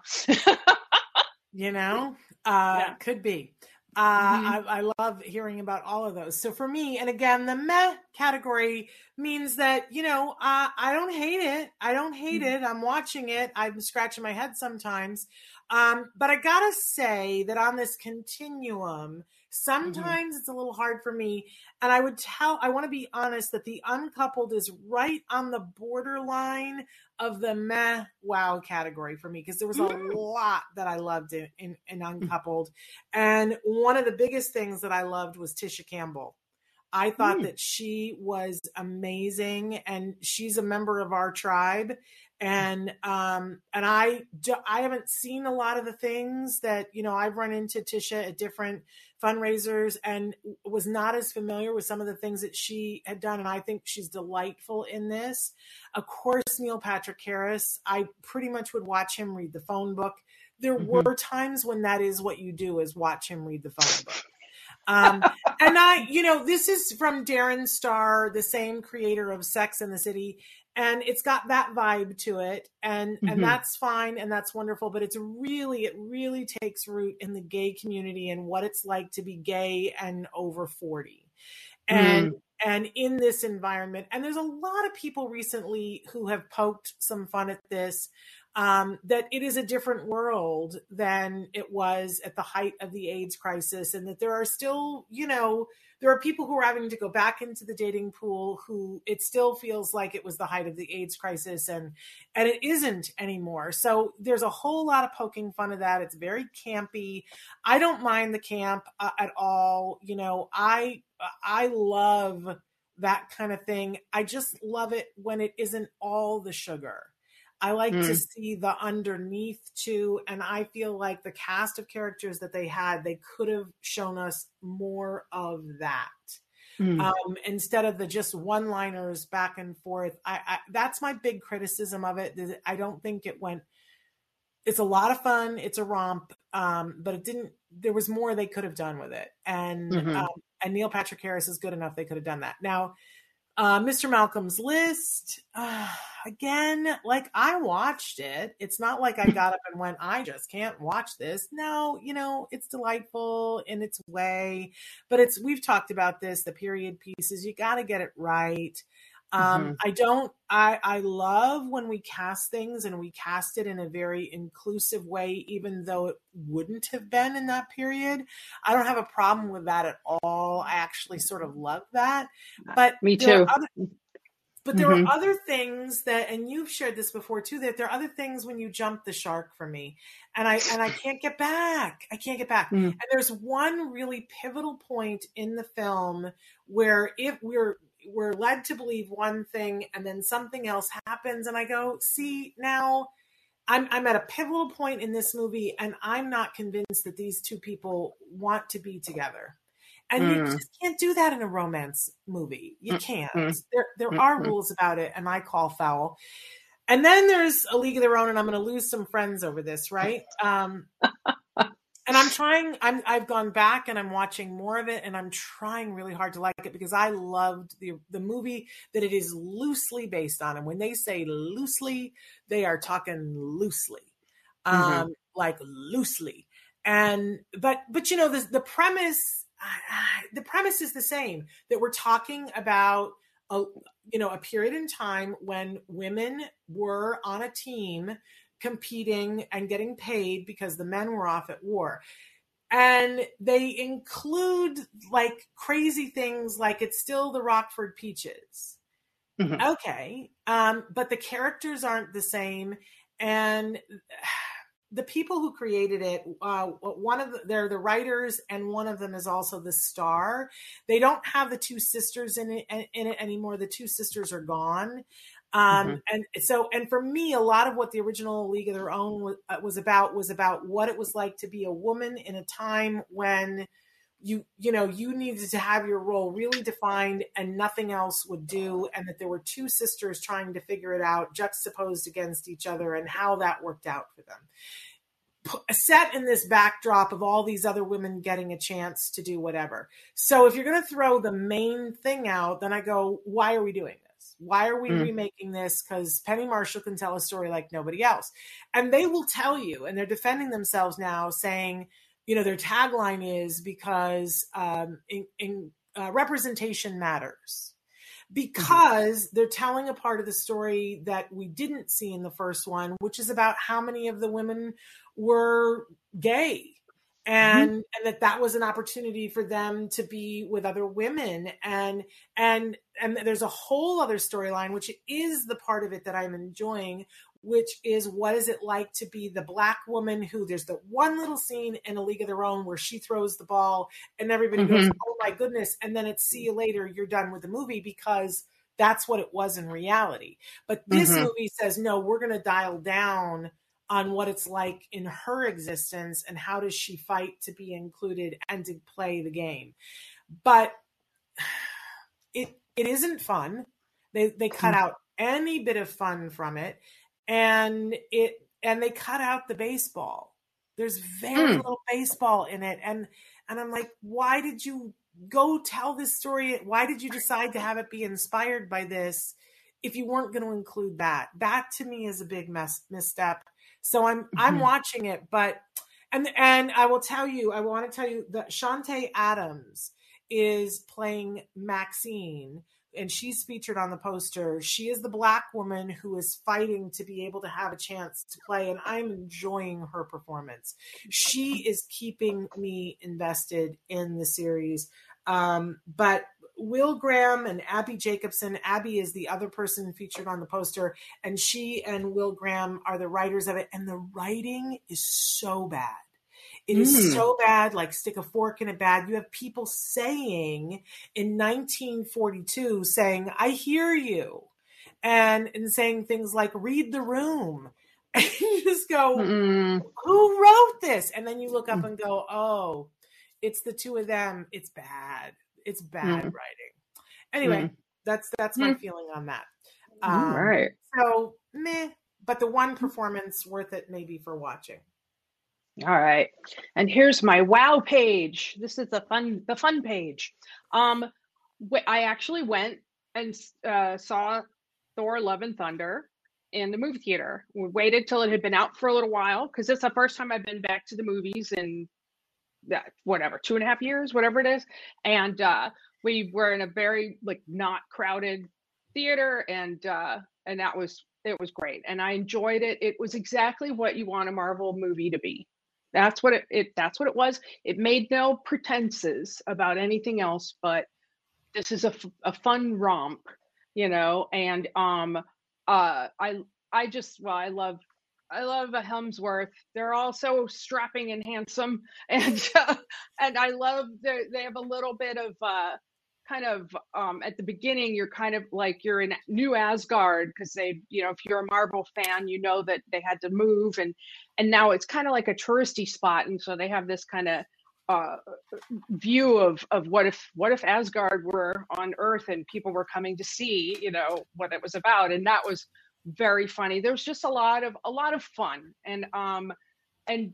[1.52, 2.94] you know uh yeah.
[2.94, 3.54] could be
[3.96, 4.68] uh mm-hmm.
[4.68, 7.94] I, I love hearing about all of those so for me and again the meh
[8.12, 12.64] category means that you know uh, i don't hate it i don't hate mm-hmm.
[12.64, 15.26] it i'm watching it i'm scratching my head sometimes
[15.70, 19.20] um but i gotta say that on this continuum Mm-hmm.
[19.56, 20.36] Sometimes mm-hmm.
[20.36, 21.46] it's a little hard for me.
[21.80, 25.52] And I would tell, I want to be honest that the uncoupled is right on
[25.52, 26.84] the borderline
[27.20, 30.12] of the meh wow category for me because there was a mm.
[30.12, 32.08] lot that I loved in, in, in mm.
[32.08, 32.70] uncoupled.
[33.12, 36.34] And one of the biggest things that I loved was Tisha Campbell.
[36.92, 37.42] I thought mm.
[37.42, 41.94] that she was amazing and she's a member of our tribe
[42.40, 44.22] and um and I
[44.68, 48.28] I haven't seen a lot of the things that you know I've run into Tisha
[48.28, 48.82] at different
[49.24, 53.40] fundraisers and was not as familiar with some of the things that she had done
[53.40, 55.52] and I think she's delightful in this.
[55.94, 60.14] Of course Neil Patrick Harris, I pretty much would watch him read the phone book.
[60.60, 60.86] There mm-hmm.
[60.86, 64.24] were times when that is what you do is watch him read the phone book.
[64.86, 65.22] Um,
[65.60, 69.92] and I, you know, this is from Darren Star, the same creator of Sex and
[69.92, 70.38] the City,
[70.76, 73.28] and it's got that vibe to it, and mm-hmm.
[73.28, 74.90] and that's fine and that's wonderful.
[74.90, 79.10] But it's really, it really takes root in the gay community and what it's like
[79.12, 81.26] to be gay and over forty,
[81.88, 82.32] and.
[82.32, 82.40] Mm.
[82.64, 87.26] And in this environment, and there's a lot of people recently who have poked some
[87.26, 88.08] fun at this
[88.56, 93.08] um, that it is a different world than it was at the height of the
[93.08, 95.66] AIDS crisis, and that there are still, you know,
[96.00, 99.22] there are people who are having to go back into the dating pool who it
[99.22, 101.92] still feels like it was the height of the AIDS crisis, and
[102.34, 103.72] and it isn't anymore.
[103.72, 106.02] So there's a whole lot of poking fun of that.
[106.02, 107.24] It's very campy.
[107.64, 109.98] I don't mind the camp uh, at all.
[110.02, 111.02] You know, I
[111.42, 112.56] I love
[112.98, 113.98] that kind of thing.
[114.12, 117.02] I just love it when it isn't all the sugar
[117.64, 118.06] I like mm.
[118.06, 120.20] to see the underneath too.
[120.28, 124.18] And I feel like the cast of characters that they had, they could have shown
[124.18, 126.08] us more of that.
[126.78, 127.00] Mm.
[127.00, 130.14] Um, instead of the just one liners back and forth.
[130.26, 132.38] I, I, that's my big criticism of it.
[132.66, 133.62] I don't think it went.
[134.66, 135.58] It's a lot of fun.
[135.58, 137.52] It's a romp, um, but it didn't.
[137.80, 140.16] There was more they could have done with it, and mm-hmm.
[140.16, 140.28] um,
[140.64, 141.94] and Neil Patrick Harris is good enough.
[141.94, 142.56] They could have done that.
[142.62, 142.94] Now,
[143.56, 144.10] uh, Mr.
[144.10, 145.88] Malcolm's List, uh,
[146.26, 148.56] again, like I watched it.
[148.58, 151.48] It's not like I got up and went, I just can't watch this.
[151.52, 154.72] No, you know, it's delightful in its way,
[155.08, 158.76] but it's, we've talked about this, the period pieces, you got to get it right.
[159.32, 159.72] Um, mm-hmm.
[159.84, 160.32] I don't.
[160.48, 165.04] I I love when we cast things and we cast it in a very inclusive
[165.04, 168.24] way, even though it wouldn't have been in that period.
[168.64, 170.64] I don't have a problem with that at all.
[170.66, 172.28] I actually sort of love that.
[172.76, 173.46] But me too.
[173.48, 173.66] Other,
[174.64, 175.06] but there mm-hmm.
[175.06, 178.46] are other things that, and you've shared this before too, that there are other things
[178.46, 179.98] when you jump the shark for me,
[180.34, 182.04] and I and I can't get back.
[182.10, 182.70] I can't get back.
[182.70, 182.84] Mm.
[182.84, 186.30] And there's one really pivotal point in the film
[186.66, 187.76] where if we're
[188.08, 192.54] we're led to believe one thing and then something else happens and i go see
[192.58, 193.06] now
[193.66, 197.40] I'm, I'm at a pivotal point in this movie and i'm not convinced that these
[197.40, 199.56] two people want to be together.
[200.10, 200.36] And mm.
[200.36, 202.76] you just can't do that in a romance movie.
[202.80, 203.32] You can't.
[203.32, 203.56] mm.
[203.72, 206.18] there, there are rules about it and i call foul.
[206.86, 209.42] And then there's a league of their own and i'm going to lose some friends
[209.42, 210.22] over this right?
[210.42, 210.86] Um,
[212.06, 212.76] and I'm trying.
[212.82, 216.34] I'm I've gone back and I'm watching more of it, and I'm trying really hard
[216.34, 220.56] to like it because I loved the the movie that it is loosely based on.
[220.56, 222.12] And when they say loosely,
[222.48, 224.02] they are talking loosely,
[224.66, 224.92] mm-hmm.
[224.92, 226.46] um, like loosely.
[226.84, 229.46] And but but you know the the premise
[230.34, 233.12] the premise is the same that we're talking about
[233.50, 233.64] a
[234.12, 238.16] you know a period in time when women were on a team
[238.60, 242.00] competing and getting paid because the men were off at war.
[242.70, 244.80] And they include
[245.10, 248.78] like crazy things like it's still the Rockford Peaches.
[249.40, 249.62] Mm-hmm.
[249.72, 250.30] Okay.
[250.46, 252.76] Um, but the characters aren't the same.
[253.20, 253.78] and
[254.94, 259.00] the people who created it, uh, one of the, they're the writers, and one of
[259.00, 260.50] them is also the star.
[260.86, 263.56] They don't have the two sisters in it in it anymore.
[263.56, 265.04] The two sisters are gone.
[265.54, 265.96] Um, mm-hmm.
[266.12, 269.22] and so, and for me, a lot of what the original League of Their Own
[269.22, 272.34] was, uh, was about was about what it was like to be a woman in
[272.34, 273.68] a time when
[274.20, 278.46] you you know you needed to have your role really defined and nothing else would
[278.46, 282.66] do and that there were two sisters trying to figure it out juxtaposed against each
[282.66, 287.66] other and how that worked out for them set in this backdrop of all these
[287.66, 291.30] other women getting a chance to do whatever so if you're going to throw the
[291.30, 294.36] main thing out then i go why are we doing this.
[294.38, 295.00] Why are we mm.
[295.00, 295.82] remaking this?
[295.82, 298.32] Because penny marshall can tell a story like nobody else.
[298.72, 301.88] And they will tell you and they're defending themselves now saying
[302.26, 307.72] you know their tagline is because um, in, in uh, representation matters.
[308.32, 309.36] Because mm-hmm.
[309.36, 312.96] they're telling a part of the story that we didn't see in the first one
[312.98, 314.72] which is about how many of the women
[315.14, 315.86] were
[316.18, 316.73] gay
[317.26, 317.76] and mm-hmm.
[317.76, 322.04] and that that was an opportunity for them to be with other women and
[322.36, 326.34] and and there's a whole other storyline which is the part of it that i'm
[326.34, 327.06] enjoying
[327.44, 331.18] which is what is it like to be the black woman who there's the one
[331.18, 334.64] little scene in a league of their own where she throws the ball and everybody
[334.64, 334.74] mm-hmm.
[334.74, 335.76] goes, Oh my goodness.
[335.82, 338.44] And then it's see you later, you're done with the movie because
[338.78, 340.38] that's what it was in reality.
[340.66, 341.24] But this mm-hmm.
[341.24, 343.50] movie says, no, we're going to dial down
[343.90, 348.36] on what it's like in her existence and how does she fight to be included
[348.48, 349.74] and to play the game.
[350.42, 350.72] But
[352.34, 353.66] it it isn't fun.
[354.12, 354.84] They they cut mm-hmm.
[354.84, 356.80] out any bit of fun from it
[357.28, 360.34] and it and they cut out the baseball.
[360.76, 361.56] There's very mm.
[361.56, 363.06] little baseball in it, and
[363.48, 364.92] and I'm like, why did you
[365.28, 366.58] go tell this story?
[366.64, 369.34] Why did you decide to have it be inspired by this
[369.82, 371.28] if you weren't going to include that?
[371.38, 373.44] That to me is a big mess, misstep.
[373.84, 374.40] So I'm mm-hmm.
[374.40, 375.60] I'm watching it, but
[376.10, 379.92] and and I will tell you, I want to tell you that Chanté Adams
[380.30, 382.62] is playing Maxine,
[382.96, 384.62] and she's featured on the poster.
[384.62, 388.24] She is the black woman who is fighting to be able to have a chance
[388.32, 390.76] to play, and I'm enjoying her performance.
[391.10, 394.88] She is keeping me invested in the series.
[395.26, 396.24] Um, but
[396.56, 398.58] Will Graham and Abbi Jacobson.
[398.64, 402.98] Abbi is the other person featured on the poster, and she and Will Graham are
[402.98, 403.68] the writers of it.
[403.72, 405.94] And the writing is so bad.
[406.66, 407.12] It is mm.
[407.12, 409.08] so bad, like stick a fork in a bag.
[409.08, 410.82] You have people saying
[411.14, 414.44] in 1942, saying, I hear you.
[415.02, 417.70] And, and saying things like, read the room.
[418.16, 421.10] And you just go, mm who wrote this?
[421.10, 421.86] And then you look up mm.
[421.86, 422.86] and go, oh,
[423.42, 424.46] it's the two of them.
[424.52, 425.32] It's bad.
[425.64, 426.32] It's bad mm.
[426.32, 426.72] writing.
[427.32, 427.70] Anyway, mm.
[428.04, 428.78] that's that's my mm.
[428.78, 429.44] feeling on that.
[430.02, 430.70] Um, All right.
[430.98, 431.88] So meh,
[432.26, 434.78] but the one performance worth it maybe for watching.
[435.82, 436.30] All right.
[436.76, 438.56] And here's my wow page.
[438.60, 440.34] This is the fun the fun page.
[440.72, 441.04] Um
[441.86, 442.78] I actually went
[443.14, 443.34] and
[443.66, 444.42] uh, saw
[444.96, 446.08] Thor Love and Thunder
[446.52, 447.46] in the movie theater.
[447.54, 450.16] We waited till it had been out for a little while because it's the first
[450.16, 451.88] time I've been back to the movies in
[453.04, 454.64] whatever, two and a half years, whatever it is.
[455.04, 455.70] And uh
[456.02, 458.48] we were in a very like not crowded
[458.94, 463.14] theater and uh and that was it was great and i enjoyed it it was
[463.14, 465.48] exactly what you want a marvel movie to be
[465.94, 467.40] that's what it, it that's what it was.
[467.64, 470.86] It made no pretenses about anything else, but
[471.54, 471.94] this is a,
[472.24, 473.20] a fun romp,
[473.74, 475.16] you know, and um
[475.68, 476.40] uh I
[476.72, 477.78] I just well I love
[478.34, 479.48] I love a Hemsworth.
[479.74, 482.76] They're all so strapping and handsome, and uh,
[483.20, 485.72] and I love they have a little bit of uh,
[486.28, 490.52] kind of um, at the beginning you're kind of like you're in new asgard because
[490.54, 493.78] they you know if you're a marvel fan you know that they had to move
[493.78, 493.94] and
[494.38, 496.26] and now it's kind of like a touristy spot.
[496.26, 497.44] And so they have this kind of
[497.88, 498.16] uh,
[498.90, 503.14] view of of what if what if asgard were on earth and people were coming
[503.18, 505.12] to see you know what it was about.
[505.12, 505.66] And that was
[506.06, 506.80] very funny.
[506.80, 509.52] There's just a lot of a lot of fun and um
[510.06, 510.32] and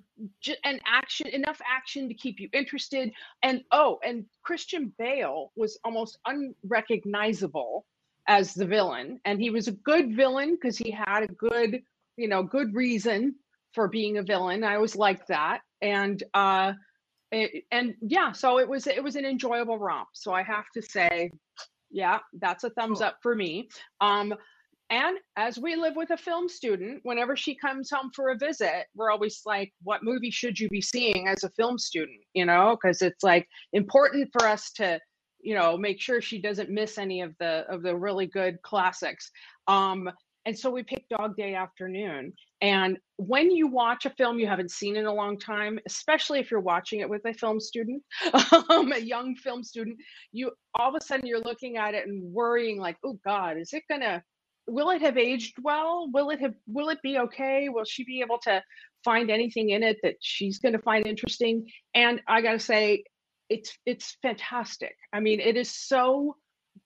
[0.65, 3.13] and action enough action to keep you interested.
[3.43, 7.87] And oh and christian bale was almost unrecognizable
[8.27, 9.21] as the villain.
[9.25, 11.83] And he was a good villain because he had a good
[12.17, 13.37] you know good reason
[13.73, 14.65] for being a villain.
[14.65, 15.61] I always liked that.
[15.81, 16.73] And uh
[17.33, 20.09] it, and yeah so it was it was an enjoyable romp.
[20.15, 21.31] So i have to say
[21.93, 23.69] yeah that's a thumbs up for me.
[24.01, 24.35] Um
[24.91, 28.87] and as we live with a film student, whenever she comes home for a visit,
[28.97, 32.19] we're always like, what movie should you be seeing as a film student?
[32.35, 34.99] You know, because it's like important for us to,
[35.41, 39.31] you know, make sure she doesn't miss any of the of the really good classics.
[39.69, 40.11] Um,
[40.45, 42.33] and so we picked Dog Day Afternoon.
[42.61, 46.51] And when you watch a film you haven't seen in a long time, especially if
[46.51, 48.03] you're watching it with a film student,
[48.71, 49.99] um, a young film student,
[50.33, 53.73] you all of a sudden you're looking at it and worrying like, oh God, is
[53.73, 54.25] it gonna
[54.67, 56.09] will it have aged well?
[56.13, 57.69] Will it have will it be okay?
[57.69, 58.63] Will she be able to
[59.05, 61.69] find anything in it that she's going to find interesting?
[61.95, 63.05] And I got to say
[63.49, 64.97] it's it's fantastic.
[65.13, 66.37] I mean, it is so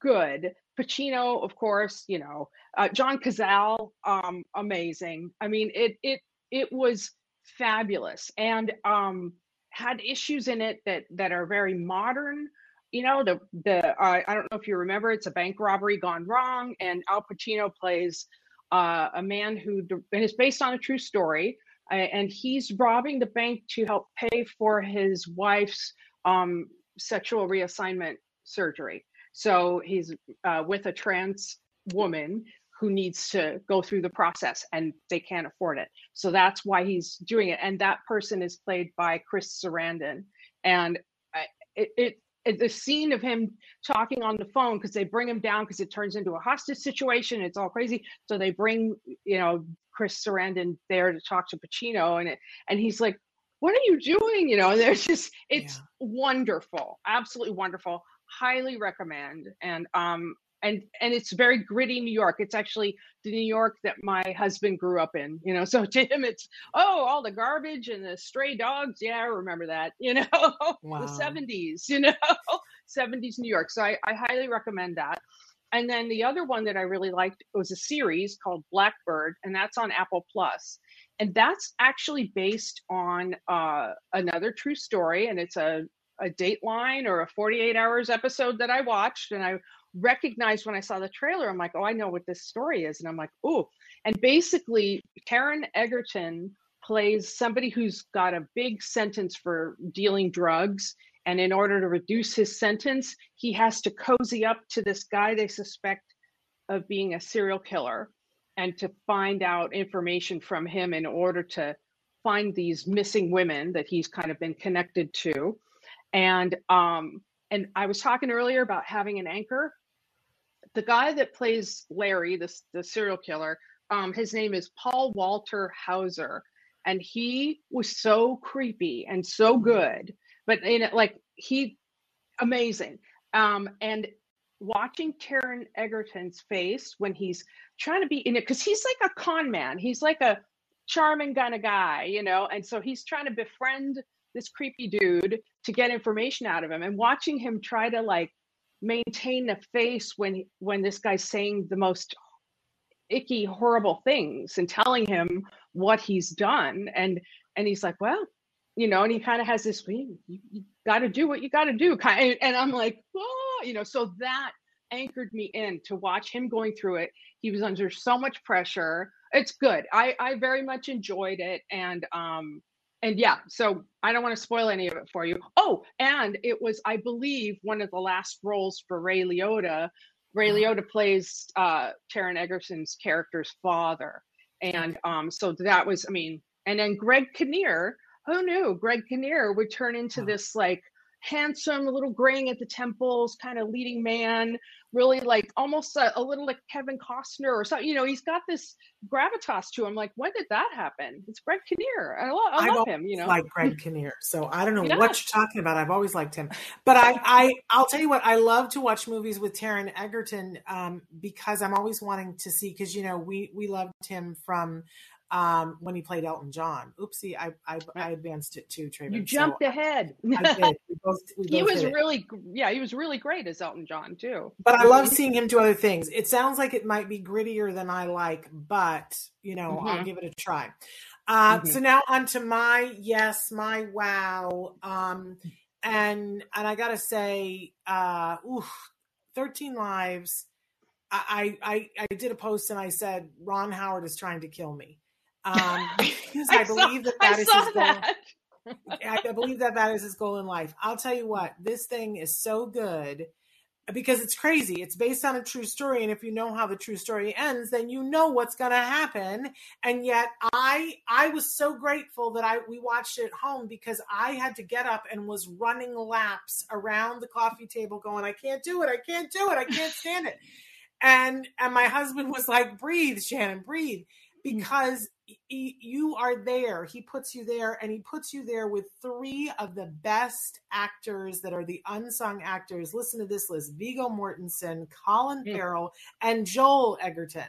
[0.00, 0.52] good.
[0.78, 5.30] Pacino, of course, you know, uh, John Cazale, um, amazing.
[5.40, 6.20] I mean, it it
[6.50, 7.10] it was
[7.58, 9.34] fabulous and um,
[9.70, 12.48] had issues in it that that are very modern
[12.94, 15.98] you know the the uh, I don't know if you remember it's a bank robbery
[15.98, 18.26] gone wrong and Al Pacino plays
[18.70, 21.58] uh, a man who and it's based on a true story
[21.90, 25.92] uh, and he's robbing the bank to help pay for his wife's
[26.24, 26.66] um,
[26.96, 28.14] sexual reassignment
[28.44, 29.04] surgery.
[29.32, 30.14] So he's
[30.44, 31.58] uh, with a trans
[31.92, 32.44] woman
[32.80, 35.88] who needs to go through the process and they can't afford it.
[36.12, 37.58] So that's why he's doing it.
[37.60, 40.24] And that person is played by Chris Sarandon.
[40.62, 40.98] And
[41.76, 43.52] it, it the scene of him
[43.86, 46.78] talking on the phone because they bring him down because it turns into a hostage
[46.78, 47.40] situation.
[47.40, 48.04] It's all crazy.
[48.26, 52.38] So they bring, you know, Chris Sarandon there to talk to Pacino, and it,
[52.68, 53.18] and he's like,
[53.60, 55.82] "What are you doing?" You know, and there's just it's yeah.
[56.00, 58.02] wonderful, absolutely wonderful.
[58.26, 59.48] Highly recommend.
[59.62, 60.34] And um,
[60.64, 62.36] and and it's very gritty New York.
[62.38, 65.38] It's actually the New York that my husband grew up in.
[65.44, 68.98] You know, so to him, it's oh, all the garbage and the stray dogs.
[69.00, 69.92] Yeah, I remember that.
[70.00, 70.26] You know,
[70.82, 71.00] wow.
[71.00, 71.86] the seventies.
[71.88, 72.14] You know,
[72.86, 73.70] seventies New York.
[73.70, 75.20] So I, I highly recommend that.
[75.72, 79.54] And then the other one that I really liked was a series called Blackbird, and
[79.54, 80.78] that's on Apple Plus.
[81.18, 85.84] And that's actually based on uh, another true story, and it's a
[86.20, 89.58] a Dateline or a 48 Hours episode that I watched, and I
[89.98, 93.00] recognized when I saw the trailer, I'm like, oh, I know what this story is.
[93.00, 93.68] And I'm like, oh.
[94.04, 96.50] And basically, Taron Egerton
[96.84, 100.94] plays somebody who's got a big sentence for dealing drugs.
[101.26, 105.34] And in order to reduce his sentence, he has to cozy up to this guy
[105.34, 106.02] they suspect
[106.68, 108.10] of being a serial killer
[108.56, 111.74] and to find out information from him in order to
[112.22, 115.58] find these missing women that he's kind of been connected to.
[116.12, 117.20] And um,
[117.50, 119.72] and I was talking earlier about having an anchor
[120.74, 123.58] the guy that plays Larry, the the serial killer,
[123.90, 126.42] um, his name is Paul Walter Hauser,
[126.86, 130.14] and he was so creepy and so good,
[130.46, 131.78] but in it, like he,
[132.40, 132.98] amazing.
[133.32, 134.06] Um, and
[134.60, 137.44] watching Taron Egerton's face when he's
[137.78, 139.78] trying to be in it, because he's like a con man.
[139.78, 140.38] He's like a
[140.86, 144.02] charming kind of guy, you know, and so he's trying to befriend
[144.34, 148.30] this creepy dude to get information out of him, and watching him try to like
[148.84, 152.14] maintain a face when when this guy's saying the most
[153.10, 156.88] icky horrible things and telling him what he's done.
[156.94, 157.20] And
[157.56, 158.24] and he's like well
[158.76, 161.48] you know and he kind of has this you, you got to do what you
[161.48, 164.50] got to do kind and i'm like oh you know so that
[164.94, 167.10] anchored me in to watch him going through it.
[167.40, 169.10] He was under so much pressure.
[169.32, 169.84] It's good.
[169.92, 171.62] I i very much enjoyed it.
[171.70, 172.62] And um
[173.04, 175.38] and yeah, so I don't want to spoil any of it for you.
[175.58, 179.90] Oh, and it was, I believe, one of the last roles for Ray Liotta.
[180.32, 180.58] Ray uh-huh.
[180.74, 184.22] Liotta plays uh, Taron Egerton's character's father,
[184.62, 187.96] and um, so that was, I mean, and then Greg Kinnear.
[188.26, 190.82] Who knew Greg Kinnear would turn into this like
[191.20, 194.56] handsome, a little graying at the temples, kind of leading man,
[194.94, 197.86] really like almost a, a, little like Kevin Costner or something.
[197.86, 198.76] You know, he's got this
[199.08, 199.94] gravitas to him.
[199.94, 201.22] Like, when did that happen?
[201.28, 202.16] It's Greg Kinnear.
[202.18, 203.06] I, lo- I love him.
[203.06, 204.14] You know, like Greg Kinnear.
[204.20, 204.96] So I don't know yeah.
[204.96, 205.76] what you're talking about.
[205.76, 206.48] I've always liked him,
[206.84, 208.24] but I, I, I'll tell you what.
[208.24, 212.70] I love to watch movies with Taron Egerton um, because I'm always wanting to see.
[212.70, 214.84] Because you know, we we loved him from
[215.34, 216.92] um, when he played Elton John.
[216.96, 219.14] Oopsie, I I, I advanced it too, Trayvon.
[219.14, 220.14] You jumped so ahead.
[220.22, 220.36] We
[221.02, 224.52] both, we he was really, yeah, he was really great as Elton John too.
[224.64, 226.08] But I love seeing him do other things.
[226.08, 229.88] It sounds like it might be grittier than I like, but you know, mm-hmm.
[229.88, 230.70] I'll give it a try.
[231.26, 231.66] Uh, mm-hmm.
[231.66, 235.38] So now on to my yes, my wow, um,
[235.82, 238.70] and and I gotta say, uh, oof,
[239.34, 240.46] thirteen lives.
[241.16, 244.72] I, I I did a post and I said Ron Howard is trying to kill
[244.72, 244.98] me
[245.44, 248.16] um, because I, I believe saw, that that I is his that.
[248.64, 248.74] goal.
[249.04, 250.74] I believe that that is his goal in life.
[250.82, 253.26] I'll tell you what, this thing is so good
[253.92, 254.80] because it's crazy.
[254.80, 257.70] It's based on a true story, and if you know how the true story ends,
[257.70, 259.50] then you know what's going to happen.
[259.82, 264.00] And yet, I I was so grateful that I we watched it at home because
[264.10, 268.32] I had to get up and was running laps around the coffee table, going, "I
[268.32, 268.88] can't do it!
[268.88, 269.58] I can't do it!
[269.58, 270.38] I can't stand it!"
[271.02, 274.06] and and my husband was like, "Breathe, Shannon, breathe," mm.
[274.42, 275.08] because
[275.48, 276.84] you are there.
[276.84, 281.40] He puts you there, and he puts you there with three of the best actors
[281.40, 282.94] that are the unsung actors.
[282.94, 285.56] Listen to this list: Viggo Mortensen, Colin mm.
[285.56, 287.48] Farrell, and Joel Edgerton.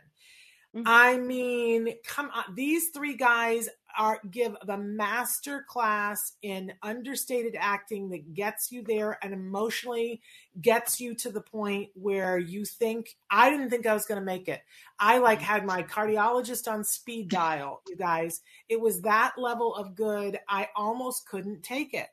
[0.76, 0.84] Mm-hmm.
[0.86, 2.53] I mean, come on.
[2.53, 9.17] These three guys are give the master class in understated acting that gets you there
[9.23, 10.21] and emotionally
[10.59, 14.26] gets you to the point where you think I didn't think I was going to
[14.26, 14.61] make it.
[14.99, 18.41] I like had my cardiologist on speed dial, you guys.
[18.67, 20.39] It was that level of good.
[20.49, 22.07] I almost couldn't take it.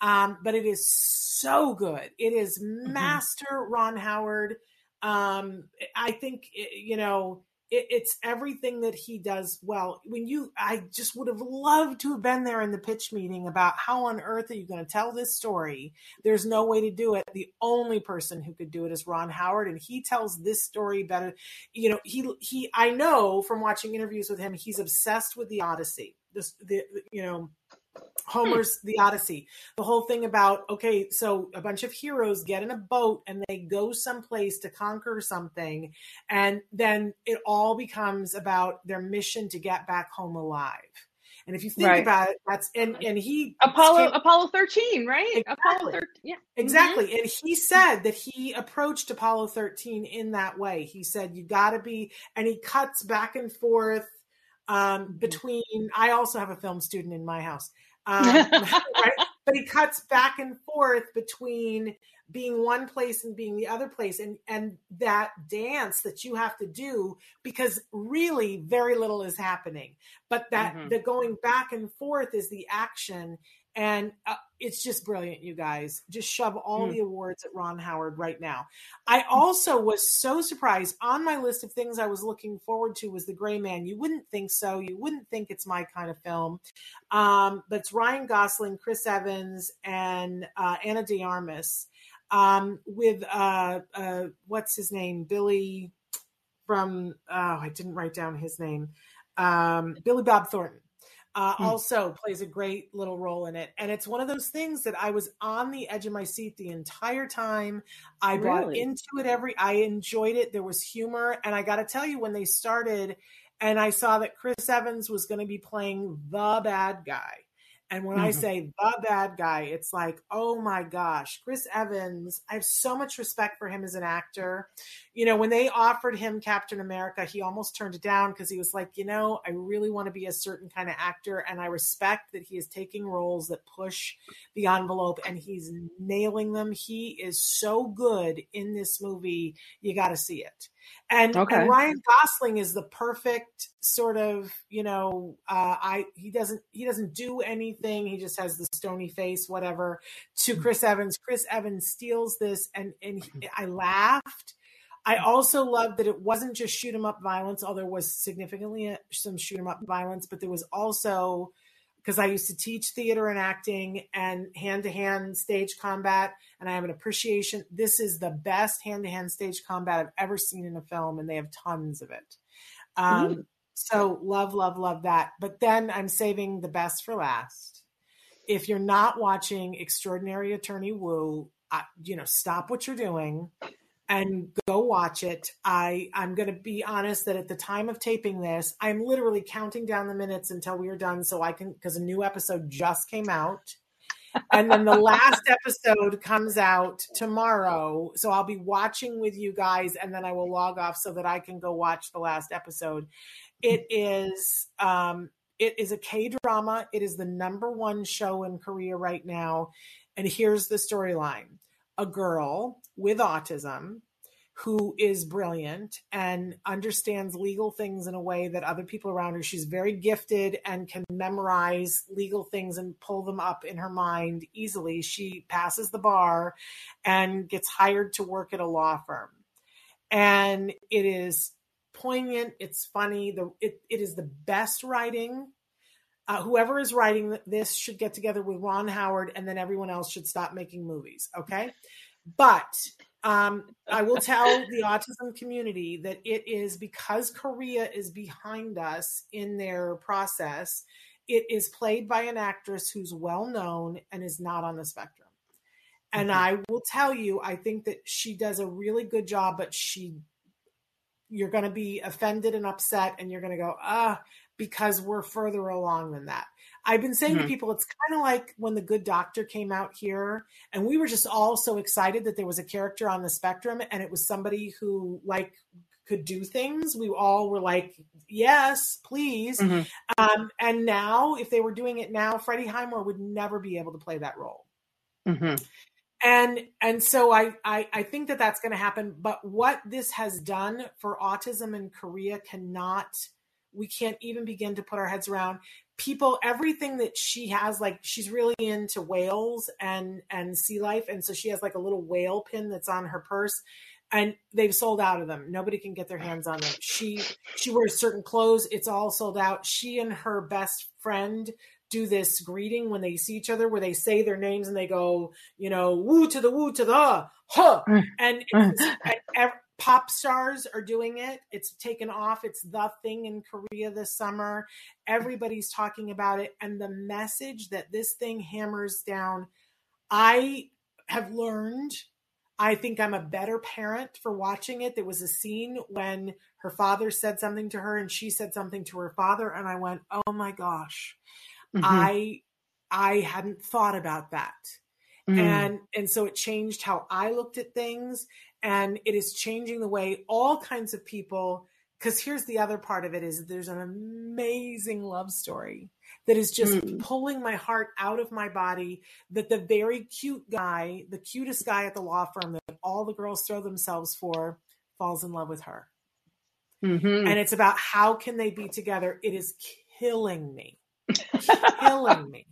[0.00, 2.10] Um, but it is so good.
[2.18, 2.92] It is mm-hmm.
[2.92, 3.72] master mm-hmm.
[3.72, 4.56] Ron Howard.
[5.02, 5.64] Um,
[5.94, 10.00] I think you know it, it's everything that he does well.
[10.04, 13.46] When you, I just would have loved to have been there in the pitch meeting
[13.46, 15.92] about how on earth are you going to tell this story?
[16.24, 17.24] There's no way to do it.
[17.34, 21.02] The only person who could do it is Ron Howard, and he tells this story
[21.02, 21.34] better.
[21.74, 22.70] You know, he he.
[22.74, 26.16] I know from watching interviews with him, he's obsessed with the Odyssey.
[26.34, 27.50] This, the you know
[28.26, 29.48] Homer's The Odyssey.
[29.76, 33.44] The whole thing about, okay, so a bunch of heroes get in a boat and
[33.48, 35.92] they go someplace to conquer something.
[36.28, 40.74] And then it all becomes about their mission to get back home alive.
[41.48, 42.02] And if you think right.
[42.02, 45.26] about it, that's and and he Apollo came, Apollo 13, right?
[45.34, 45.64] Exactly.
[45.72, 46.06] Apollo 13.
[46.22, 46.34] Yeah.
[46.58, 47.06] Exactly.
[47.06, 47.16] Mm-hmm.
[47.16, 50.84] And he said that he approached Apollo 13 in that way.
[50.84, 54.06] He said you got to be and he cuts back and forth
[54.68, 55.12] um, mm-hmm.
[55.14, 57.70] between I also have a film student in my house.
[58.08, 58.24] Um,
[58.64, 59.12] right?
[59.44, 61.94] But he cuts back and forth between
[62.30, 66.56] being one place and being the other place and and that dance that you have
[66.58, 69.94] to do because really very little is happening
[70.28, 70.88] but that mm-hmm.
[70.88, 73.38] the going back and forth is the action
[73.74, 76.02] and uh, it's just brilliant you guys.
[76.10, 76.92] Just shove all mm.
[76.92, 78.66] the awards at ron howard right now.
[79.06, 80.96] I also was so surprised.
[81.00, 83.86] On my list of things i was looking forward to was the gray man.
[83.86, 84.80] You wouldn't think so.
[84.80, 86.60] You wouldn't think it's my kind of film.
[87.10, 91.86] Um, but it's ryan gosling chris evans and uh, ana de armas
[92.30, 95.24] um, with uh, uh, what's his name?
[95.24, 95.92] Billy
[96.66, 98.88] from oh i didn't write down his name.
[99.36, 100.80] Um, billy bob thornton
[101.38, 101.64] uh, mm.
[101.64, 103.70] also plays a great little role in it.
[103.78, 106.56] And it's one of those things that I was on the edge of my seat
[106.56, 107.84] the entire time.
[108.20, 108.48] I really?
[108.48, 110.52] bought into it every, I enjoyed it.
[110.52, 111.36] There was humor.
[111.44, 113.16] And I got to tell you, when they started
[113.60, 117.34] and I saw that Chris Evans was going to be playing the bad guy,
[117.90, 118.26] and when mm-hmm.
[118.26, 122.96] I say the bad guy, it's like, oh my gosh, Chris Evans, I have so
[122.96, 124.68] much respect for him as an actor.
[125.18, 128.56] You know, when they offered him Captain America, he almost turned it down because he
[128.56, 131.38] was like, you know, I really want to be a certain kind of actor.
[131.38, 134.14] And I respect that he is taking roles that push
[134.54, 136.70] the envelope and he's nailing them.
[136.70, 139.56] He is so good in this movie.
[139.80, 140.68] You got to see it.
[141.10, 141.56] And, okay.
[141.56, 146.84] and, Ryan Gosling is the perfect sort of, you know, uh, I he doesn't he
[146.84, 148.06] doesn't do anything.
[148.06, 150.00] He just has the stony face, whatever.
[150.44, 150.62] To mm.
[150.62, 154.54] Chris Evans, Chris Evans steals this, and and he, I laughed.
[155.08, 158.90] I also love that it wasn't just shoot 'em up violence, although there was significantly
[158.90, 161.50] uh, some shoot 'em up violence, but there was also
[161.96, 166.68] because I used to teach theater and acting and hand to hand stage combat, and
[166.68, 167.64] I have an appreciation.
[167.70, 171.18] This is the best hand to hand stage combat I've ever seen in a film,
[171.18, 172.36] and they have tons of it.
[172.96, 173.46] Um, mm.
[173.72, 175.32] So, love, love, love that.
[175.40, 177.82] But then I'm saving the best for last.
[178.46, 183.50] If you're not watching Extraordinary Attorney Woo, uh, you know, stop what you're doing
[184.08, 185.52] and go watch it.
[185.64, 189.44] I I'm going to be honest that at the time of taping this, I'm literally
[189.46, 192.70] counting down the minutes until we are done so I can cuz a new episode
[192.70, 193.76] just came out.
[194.52, 198.12] and then the last episode comes out tomorrow.
[198.14, 201.26] So I'll be watching with you guys and then I will log off so that
[201.26, 203.06] I can go watch the last episode.
[203.62, 206.86] It is um it is a K drama.
[206.92, 209.72] It is the number 1 show in Korea right now.
[210.16, 211.58] And here's the storyline
[211.98, 214.00] a girl with autism
[214.54, 219.42] who is brilliant and understands legal things in a way that other people around her
[219.42, 224.44] she's very gifted and can memorize legal things and pull them up in her mind
[224.52, 225.00] easily.
[225.00, 226.54] She passes the bar
[227.04, 229.28] and gets hired to work at a law firm.
[230.10, 231.52] And it is
[231.94, 235.48] poignant it's funny the it, it is the best writing
[236.28, 240.12] uh, whoever is writing this should get together with Ron Howard, and then everyone else
[240.12, 241.30] should stop making movies.
[241.36, 241.72] Okay,
[242.36, 242.74] but
[243.24, 249.24] um, I will tell the autism community that it is because Korea is behind us
[249.32, 250.84] in their process.
[251.26, 255.28] It is played by an actress who's well known and is not on the spectrum.
[256.12, 256.38] And mm-hmm.
[256.38, 260.16] I will tell you, I think that she does a really good job, but she
[261.30, 264.18] you're going to be offended and upset and you're going to go ah
[264.58, 266.46] because we're further along than that.
[266.84, 267.42] I've been saying mm-hmm.
[267.42, 270.96] to people it's kind of like when the good doctor came out here and we
[270.96, 274.10] were just all so excited that there was a character on the spectrum and it
[274.10, 275.52] was somebody who like
[276.06, 276.96] could do things.
[276.98, 277.96] We all were like
[278.28, 279.60] yes please.
[279.60, 279.82] Mm-hmm.
[280.18, 283.92] um, and now if they were doing it now freddie highmore would never be able
[283.92, 284.64] to play that role.
[285.26, 285.62] Mm-hmm.
[286.24, 290.10] And and so I, I i think that that's going to happen but what this
[290.12, 293.06] has done for autism in korea cannot
[293.72, 295.58] we can't even begin to put our heads around
[295.96, 301.24] people everything that she has like she's really into whales and and sea life and
[301.24, 303.62] so she has like a little whale pin that's on her purse
[304.10, 305.46] and they've sold out of them.
[305.50, 307.20] Nobody can get their hands on them she
[307.56, 308.66] she wears certain clothes.
[308.70, 309.66] It's all sold out.
[309.66, 311.50] She and her best friend
[311.90, 314.86] do this greeting when they see each other where they say their names and they
[314.86, 317.82] go, you know, woo to the woo to the huh.
[317.88, 318.04] Mm.
[318.18, 318.74] And, and
[319.78, 321.40] pop stars are doing it.
[321.50, 322.44] It's taken off.
[322.44, 324.66] It's the thing in Korea this summer.
[325.06, 326.56] Everybody's talking about it.
[326.60, 329.46] And the message that this thing hammers down,
[330.10, 330.68] I
[331.06, 331.92] have learned.
[332.58, 334.96] I think I'm a better parent for watching it.
[334.96, 338.82] There was a scene when her father said something to her and she said something
[338.84, 339.50] to her father.
[339.50, 341.16] And I went, oh my gosh
[341.74, 341.84] mm-hmm.
[341.84, 342.42] I
[342.90, 344.54] I hadn't thought about that.
[345.28, 345.38] Mm.
[345.38, 348.26] And and so it changed how I looked at things
[348.62, 351.66] and it is changing the way all kinds of people
[351.98, 355.90] because here's the other part of it is there's an amazing love story
[356.26, 357.00] that is just mm.
[357.00, 361.86] pulling my heart out of my body that the very cute guy the cutest guy
[361.86, 364.58] at the law firm that all the girls throw themselves for
[364.98, 365.88] falls in love with her
[366.84, 367.26] mm-hmm.
[367.26, 369.54] and it's about how can they be together it is
[369.98, 370.78] killing me
[371.80, 372.46] killing me.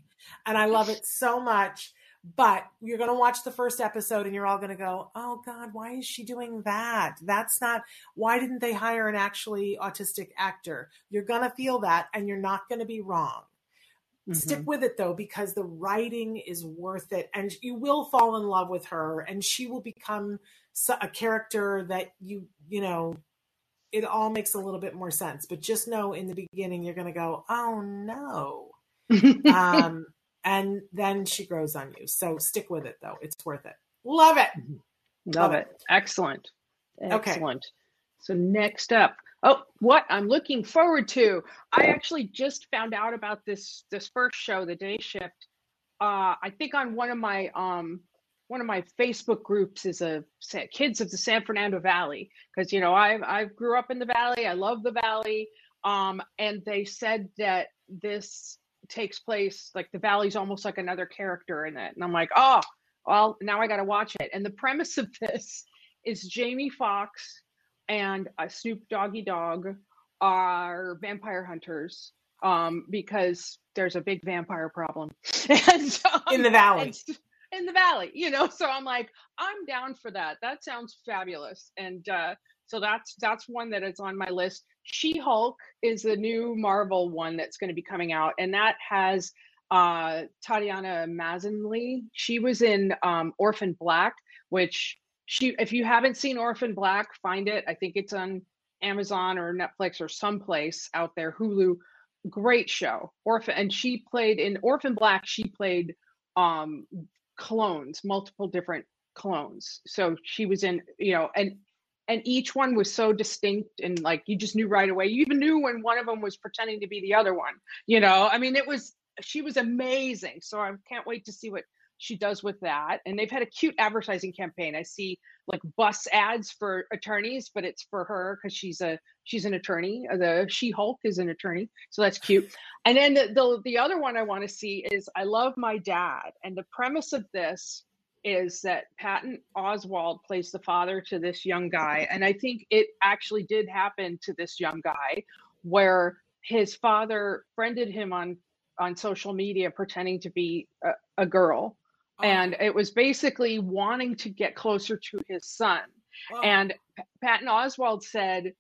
[0.45, 1.93] And I love it so much.
[2.35, 5.43] But you're going to watch the first episode and you're all going to go, oh
[5.45, 7.17] God, why is she doing that?
[7.23, 7.83] That's not,
[8.15, 10.91] why didn't they hire an actually autistic actor?
[11.11, 13.43] You're going to feel that and you're not going to be wrong.
[14.29, 14.33] Mm-hmm.
[14.33, 18.43] Stick with it though, because the writing is worth it and you will fall in
[18.43, 20.41] love with her and she will become
[21.01, 23.17] a character that you, you know,
[23.93, 25.47] it all makes a little bit more sense.
[25.47, 28.71] But just know in the beginning, you're going to go, oh no.
[29.53, 30.07] um,
[30.47, 32.07] and then she grows on you.
[32.07, 33.17] So stick with it, though.
[33.21, 33.75] It's worth it.
[34.05, 34.49] Love it.
[34.57, 34.75] Mm-hmm.
[35.27, 35.69] Love, Love it.
[35.71, 35.83] it.
[35.91, 36.49] Excellent.
[37.03, 37.59] Excellent.
[37.59, 37.61] Okay.
[38.21, 41.43] So next up, oh, what I'm looking forward to.
[41.73, 45.49] I actually just found out about this this first show, The Day Shift.
[46.01, 48.01] Uh, I think on one of my um
[48.49, 50.25] one of my Facebook groups is a
[50.73, 54.07] kids of the San Fernando Valley because you know I I grew up in the
[54.07, 54.47] valley.
[54.47, 55.49] I love the valley.
[55.83, 58.59] Um, and they said that this
[58.89, 62.61] takes place like the valley's almost like another character in it, and I'm like, oh,
[63.07, 64.31] well, now I got to watch it.
[64.33, 65.65] And the premise of this
[66.05, 67.43] is Jamie Foxx
[67.89, 69.69] and uh, Snoop Doggy Dogg
[70.21, 72.13] are vampire hunters
[72.43, 75.11] um, because there's a big vampire problem
[75.49, 76.93] and, um, in the valley.
[77.53, 78.49] In the valley, you know.
[78.49, 79.09] So I'm like,
[79.39, 80.39] I'm down for that.
[80.43, 81.71] That sounds fabulous.
[81.77, 82.35] And uh,
[82.67, 84.65] so that's that's one that is on my list.
[84.87, 88.77] She Hulk is the new Marvel one that's going to be coming out, and that
[88.89, 89.33] has
[89.71, 92.05] uh, Tatiana Maslany.
[92.13, 94.15] She was in um, Orphan Black,
[94.49, 97.65] which she if you haven't seen Orphan Black, find it.
[97.67, 98.43] I think it's on
[98.81, 101.33] Amazon or Netflix or someplace out there.
[101.33, 101.77] Hulu,
[102.31, 103.13] great show.
[103.25, 105.27] Orphan, and she played in Orphan Black.
[105.27, 105.95] She played
[106.37, 106.87] um
[107.37, 108.85] clones, multiple different
[109.17, 109.81] clones.
[109.87, 111.57] So she was in, you know, and
[112.09, 115.07] and each one was so distinct and like you just knew right away.
[115.07, 117.55] You even knew when one of them was pretending to be the other one.
[117.87, 120.41] You know, I mean, it was she was amazing.
[120.43, 121.65] So I can't wait to see what
[121.99, 122.99] she does with that.
[123.07, 124.77] And they've had a cute advertising campaign.
[124.77, 129.45] I see like bus ads for attorneys, but it's for her because she's a she's
[129.45, 130.07] an attorney.
[130.11, 132.51] The She Hulk is an attorney, so that's cute.
[132.85, 135.79] And then the, the the other one I want to see is I love my
[135.79, 137.85] dad, and the premise of this
[138.27, 142.89] is that Patton Oswalt plays the father to this young guy, and I think it
[143.03, 145.25] actually did happen to this young guy,
[145.63, 148.37] where his father friended him on
[148.79, 151.79] on social media pretending to be a, a girl
[152.19, 152.25] Oh.
[152.25, 155.81] And it was basically wanting to get closer to his son.
[156.33, 156.41] Oh.
[156.41, 156.75] And
[157.23, 158.55] Patton Oswalt said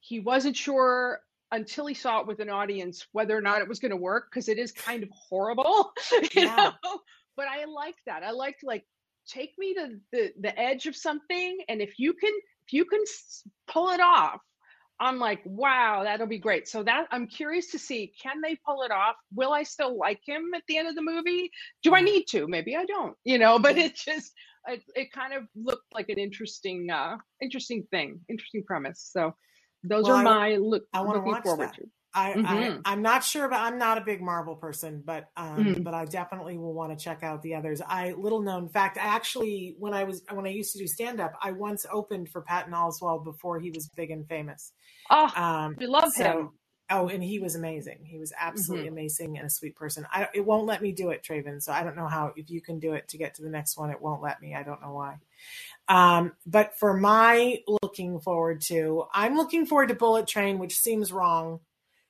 [0.00, 1.20] he wasn't sure
[1.52, 4.28] until he saw it with an audience whether or not it was going to work
[4.30, 6.72] because it is kind of horrible, you yeah.
[6.84, 7.00] know.
[7.36, 8.22] But I like that.
[8.22, 8.84] I like like
[9.26, 12.32] take me to the the edge of something, and if you can
[12.66, 13.00] if you can
[13.68, 14.40] pull it off,
[15.00, 16.68] I'm like, wow, that'll be great.
[16.68, 19.16] So that I'm curious to see, can they pull it off?
[19.34, 21.50] Will I still like him at the end of the movie?
[21.82, 22.46] Do I need to?
[22.46, 24.32] Maybe I don't, you know, but it just
[24.68, 29.08] it, it kind of looked like an interesting, uh, interesting thing, interesting premise.
[29.12, 29.34] So
[29.82, 30.84] those well, are my look.
[30.92, 31.76] I want to watch forward that.
[31.76, 31.84] to.
[32.12, 32.80] I, mm-hmm.
[32.84, 35.82] I am not sure, but I'm not a big Marvel person, but um, mm-hmm.
[35.82, 37.80] but I definitely will want to check out the others.
[37.86, 41.20] I little known fact, I actually when I was when I used to do stand
[41.20, 44.72] up, I once opened for Patton Oswalt before he was big and famous.
[45.08, 46.50] Oh, um, we love so, him.
[46.92, 48.00] Oh, and he was amazing.
[48.02, 48.94] He was absolutely mm-hmm.
[48.94, 50.04] amazing and a sweet person.
[50.12, 51.62] I, it won't let me do it, Traven.
[51.62, 52.32] So I don't know how.
[52.34, 54.56] If you can do it to get to the next one, it won't let me.
[54.56, 55.18] I don't know why.
[55.86, 61.12] Um, but for my looking forward to, I'm looking forward to Bullet Train, which seems
[61.12, 61.60] wrong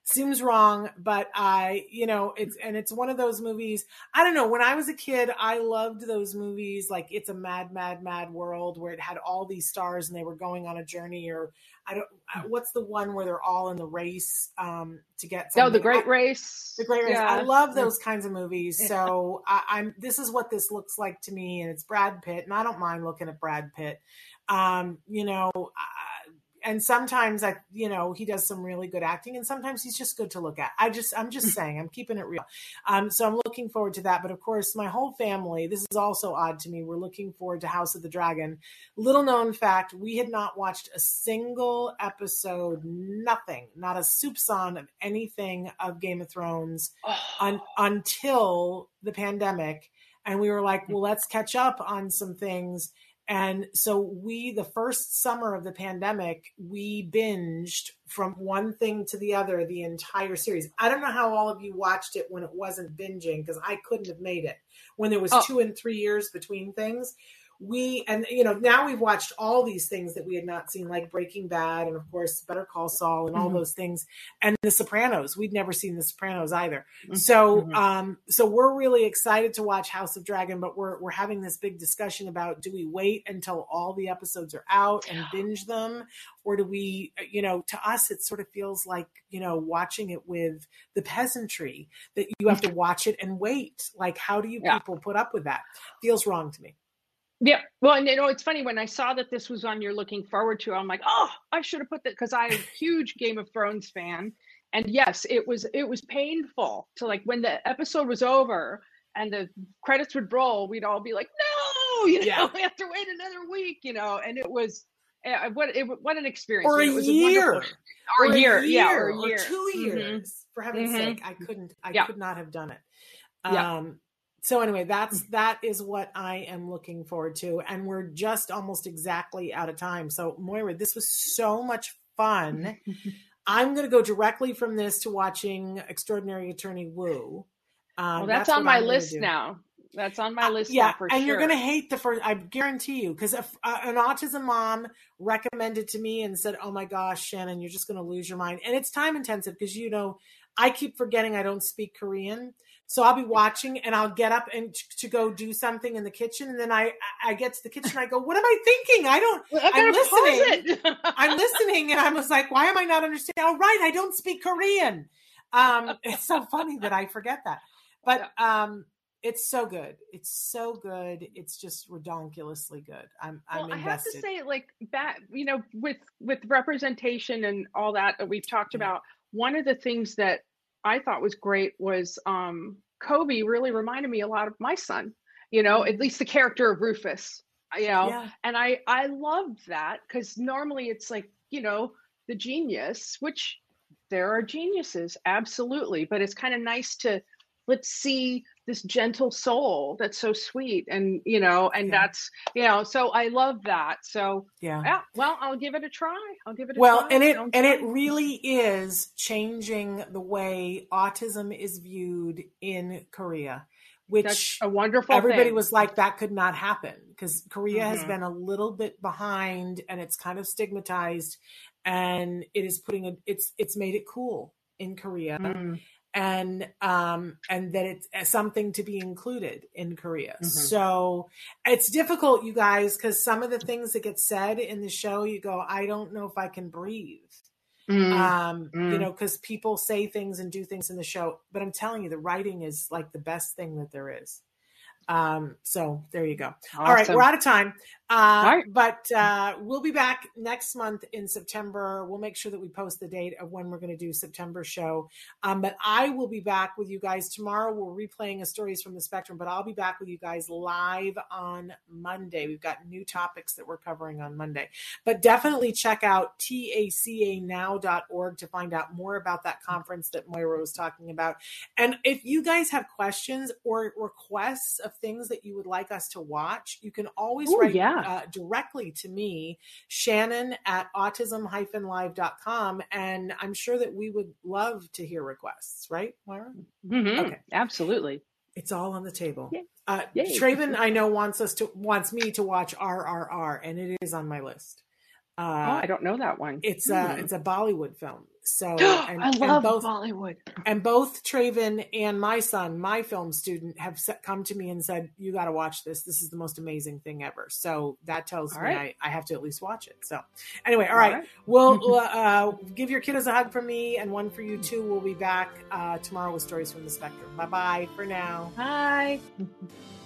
[0.05, 3.85] seems wrong but i you know it's and it's one of those movies
[4.15, 7.35] i don't know when i was a kid i loved those movies like it's a
[7.35, 10.79] mad mad mad world where it had all these stars and they were going on
[10.79, 11.53] a journey or
[11.87, 15.53] i don't uh, what's the one where they're all in the race um to get
[15.53, 15.67] something.
[15.67, 16.75] oh the great race.
[16.79, 17.15] The great race.
[17.15, 17.31] Yeah.
[17.31, 21.21] i love those kinds of movies so I, i'm this is what this looks like
[21.23, 24.01] to me and it's brad pitt and i don't mind looking at brad pitt.
[24.49, 25.53] Um you know
[26.65, 30.17] and sometimes I, you know, he does some really good acting, and sometimes he's just
[30.17, 30.71] good to look at.
[30.79, 31.53] I just, I'm just mm.
[31.53, 32.45] saying, I'm keeping it real.
[32.87, 34.23] Um, so I'm looking forward to that.
[34.23, 36.83] But of course, my whole family, this is also odd to me.
[36.83, 38.59] We're looking forward to House of the Dragon.
[38.97, 44.89] Little known fact: we had not watched a single episode, nothing, not a soupçon of
[45.01, 47.19] anything of Game of Thrones oh.
[47.41, 49.91] un- until the pandemic,
[50.25, 52.93] and we were like, well, let's catch up on some things
[53.31, 59.19] and so we, the first summer of the pandemic, we binged from one thing to
[59.19, 60.69] the other the entire series.
[60.81, 63.79] I don't know how all of you watched it when it wasn't binging because I
[63.89, 64.57] couldn't have made it
[64.97, 65.45] when there was oh.
[65.47, 67.15] two and three years between things
[67.61, 70.89] we and you know now we've watched all these things that we had not seen
[70.89, 73.57] like breaking bad and of course better call saul and all mm-hmm.
[73.57, 74.07] those things
[74.41, 77.15] and the sopranos we'd never seen the sopranos either mm-hmm.
[77.15, 77.75] so mm-hmm.
[77.75, 81.59] um so we're really excited to watch house of dragon but we're we're having this
[81.59, 86.05] big discussion about do we wait until all the episodes are out and binge them
[86.45, 90.09] or do we you know to us it sort of feels like you know watching
[90.09, 94.49] it with the peasantry that you have to watch it and wait like how do
[94.49, 94.79] you yeah.
[94.79, 95.61] people put up with that
[96.01, 96.75] feels wrong to me
[97.41, 97.61] yeah.
[97.81, 100.25] Well, and you know, it's funny when I saw that this was on you're looking
[100.25, 103.39] forward to, I'm like, oh, I should have put that because I'm a huge Game
[103.39, 104.33] of Thrones fan.
[104.73, 108.83] And yes, it was it was painful to like when the episode was over
[109.17, 109.49] and the
[109.83, 112.49] credits would roll, we'd all be like, no, you know, yeah.
[112.55, 114.85] we have to wait another week, you know, and it was
[115.27, 116.71] uh, what it, what an experience.
[116.71, 117.55] Or a year.
[117.55, 117.65] Or,
[118.21, 119.37] or, a year, year, yeah, or, a year.
[119.37, 119.81] or 2 mm-hmm.
[119.81, 119.99] years.
[119.99, 120.27] Mm-hmm.
[120.53, 120.99] For heaven's mm-hmm.
[120.99, 122.07] sake, I couldn't, I yeah.
[122.07, 122.79] could not have done it.
[123.45, 123.83] Um, yeah
[124.43, 128.87] so anyway that's that is what i am looking forward to and we're just almost
[128.87, 130.11] exactly out of time.
[130.11, 132.77] So moira this was so much fun.
[133.47, 137.45] I'm going to go directly from this to watching extraordinary attorney Woo
[137.99, 139.59] um, well that's, that's on my list now.
[139.93, 141.21] That's on my uh, list uh, yeah and sure.
[141.21, 144.87] you're going to hate the first i guarantee you because uh, an autism mom
[145.19, 148.39] recommended to me and said oh my gosh shannon you're just going to lose your
[148.39, 148.61] mind.
[148.65, 150.19] And it's time intensive because you know
[150.57, 152.55] i keep forgetting i don't speak korean
[152.91, 156.03] so I'll be watching and I'll get up and t- to go do something in
[156.03, 156.49] the kitchen.
[156.49, 157.97] And then I, I get to the kitchen.
[157.97, 159.07] I go, what am I thinking?
[159.07, 160.97] I don't, I'm listening.
[161.05, 161.93] I'm listening.
[161.93, 163.45] And I was like, why am I not understanding?
[163.47, 163.79] Oh, right.
[163.83, 165.09] I don't speak Korean.
[165.53, 167.61] Um, it's so funny that I forget that,
[168.05, 168.87] but, um,
[169.23, 169.95] it's so good.
[170.13, 171.29] It's so good.
[171.37, 173.07] It's just redonkulously good.
[173.23, 173.73] I'm, I'm well.
[173.73, 178.31] I have to say, like that, you know, with with representation and all that that
[178.31, 178.83] we've talked mm-hmm.
[178.83, 179.03] about.
[179.33, 180.41] One of the things that
[180.85, 185.13] I thought was great was um, Coby really reminded me a lot of my son,
[185.51, 186.03] you know, at mm-hmm.
[186.03, 187.43] least the character of Rufus,
[187.77, 188.29] you know, yeah.
[188.45, 191.93] and I, I loved that because normally it's like, you know,
[192.29, 193.59] the genius, which
[194.11, 197.23] there are geniuses, absolutely, but it's kind of nice to
[197.67, 202.03] let's see this gentle soul that's so sweet and you know and yeah.
[202.03, 204.81] that's you know so i love that so yeah.
[204.85, 206.17] yeah well i'll give it a try
[206.47, 207.09] i'll give it a well try.
[207.11, 213.67] and it Don't and it really is changing the way autism is viewed in korea
[214.07, 215.55] which that's a wonderful everybody thing.
[215.55, 217.97] was like that could not happen because korea mm-hmm.
[217.97, 221.39] has been a little bit behind and it's kind of stigmatized
[221.85, 225.77] and it is putting a it's it's made it cool in korea mm
[226.15, 230.37] and um and that it's uh, something to be included in korea.
[230.37, 230.47] Mm-hmm.
[230.47, 231.29] so
[231.67, 235.25] it's difficult you guys because some of the things that get said in the show
[235.25, 237.21] you go i don't know if i can breathe.
[237.89, 238.13] Mm.
[238.13, 238.93] Um mm.
[238.93, 242.05] you know because people say things and do things in the show but i'm telling
[242.05, 244.43] you the writing is like the best thing that there is
[245.11, 246.55] Um, so there you go.
[246.73, 246.87] Awesome.
[246.87, 247.75] All right, we're out of time.
[248.09, 248.43] Uh,
[248.73, 252.05] But uh, we'll be back next month in September.
[252.05, 254.63] We'll make sure that we post the date of when we're going to do September
[254.65, 255.09] show.
[255.45, 257.73] Um, but I will be back with you guys tomorrow.
[257.73, 261.17] We're replaying a stories from the spectrum, but I'll be back with you guys live
[261.31, 262.47] on Monday.
[262.49, 264.71] We've got new topics that we're covering on Monday.
[265.05, 270.73] But definitely check out tacanow.org to find out more about that conference that Moira was
[270.73, 271.37] talking about.
[271.77, 276.09] And if you guys have questions or requests of things that you would like us
[276.11, 282.83] to watch, you can always Ooh, write yeah uh, directly to me, Shannon at autism-live.com.
[282.91, 286.53] And I'm sure that we would love to hear requests, right, Moira?
[286.87, 287.21] Mm-hmm.
[287.27, 287.39] Okay.
[287.53, 288.23] Absolutely.
[288.57, 289.51] It's all on the table.
[289.53, 289.65] Yay.
[289.87, 294.15] Uh, Traven, I know wants us to wants me to watch RRR, and it is
[294.15, 294.83] on my list.
[295.39, 296.61] Uh, oh, I don't know that one.
[296.63, 297.21] It's a hmm.
[297.21, 298.27] it's a Bollywood film.
[298.43, 300.37] So and, I love both, Bollywood.
[300.67, 305.11] And both Traven and my son, my film student, have come to me and said,
[305.19, 306.03] "You got to watch this.
[306.03, 308.97] This is the most amazing thing ever." So that tells all me right.
[309.01, 309.99] I, I, have to at least watch it.
[310.03, 310.21] So
[310.65, 311.15] anyway, all, all right.
[311.15, 311.25] right.
[311.47, 314.83] we'll uh, give your kiddos a hug from me and one for you too.
[314.83, 317.31] We'll be back uh, tomorrow with stories from the spectrum.
[317.37, 318.51] Bye bye for now.
[318.57, 319.21] Bye.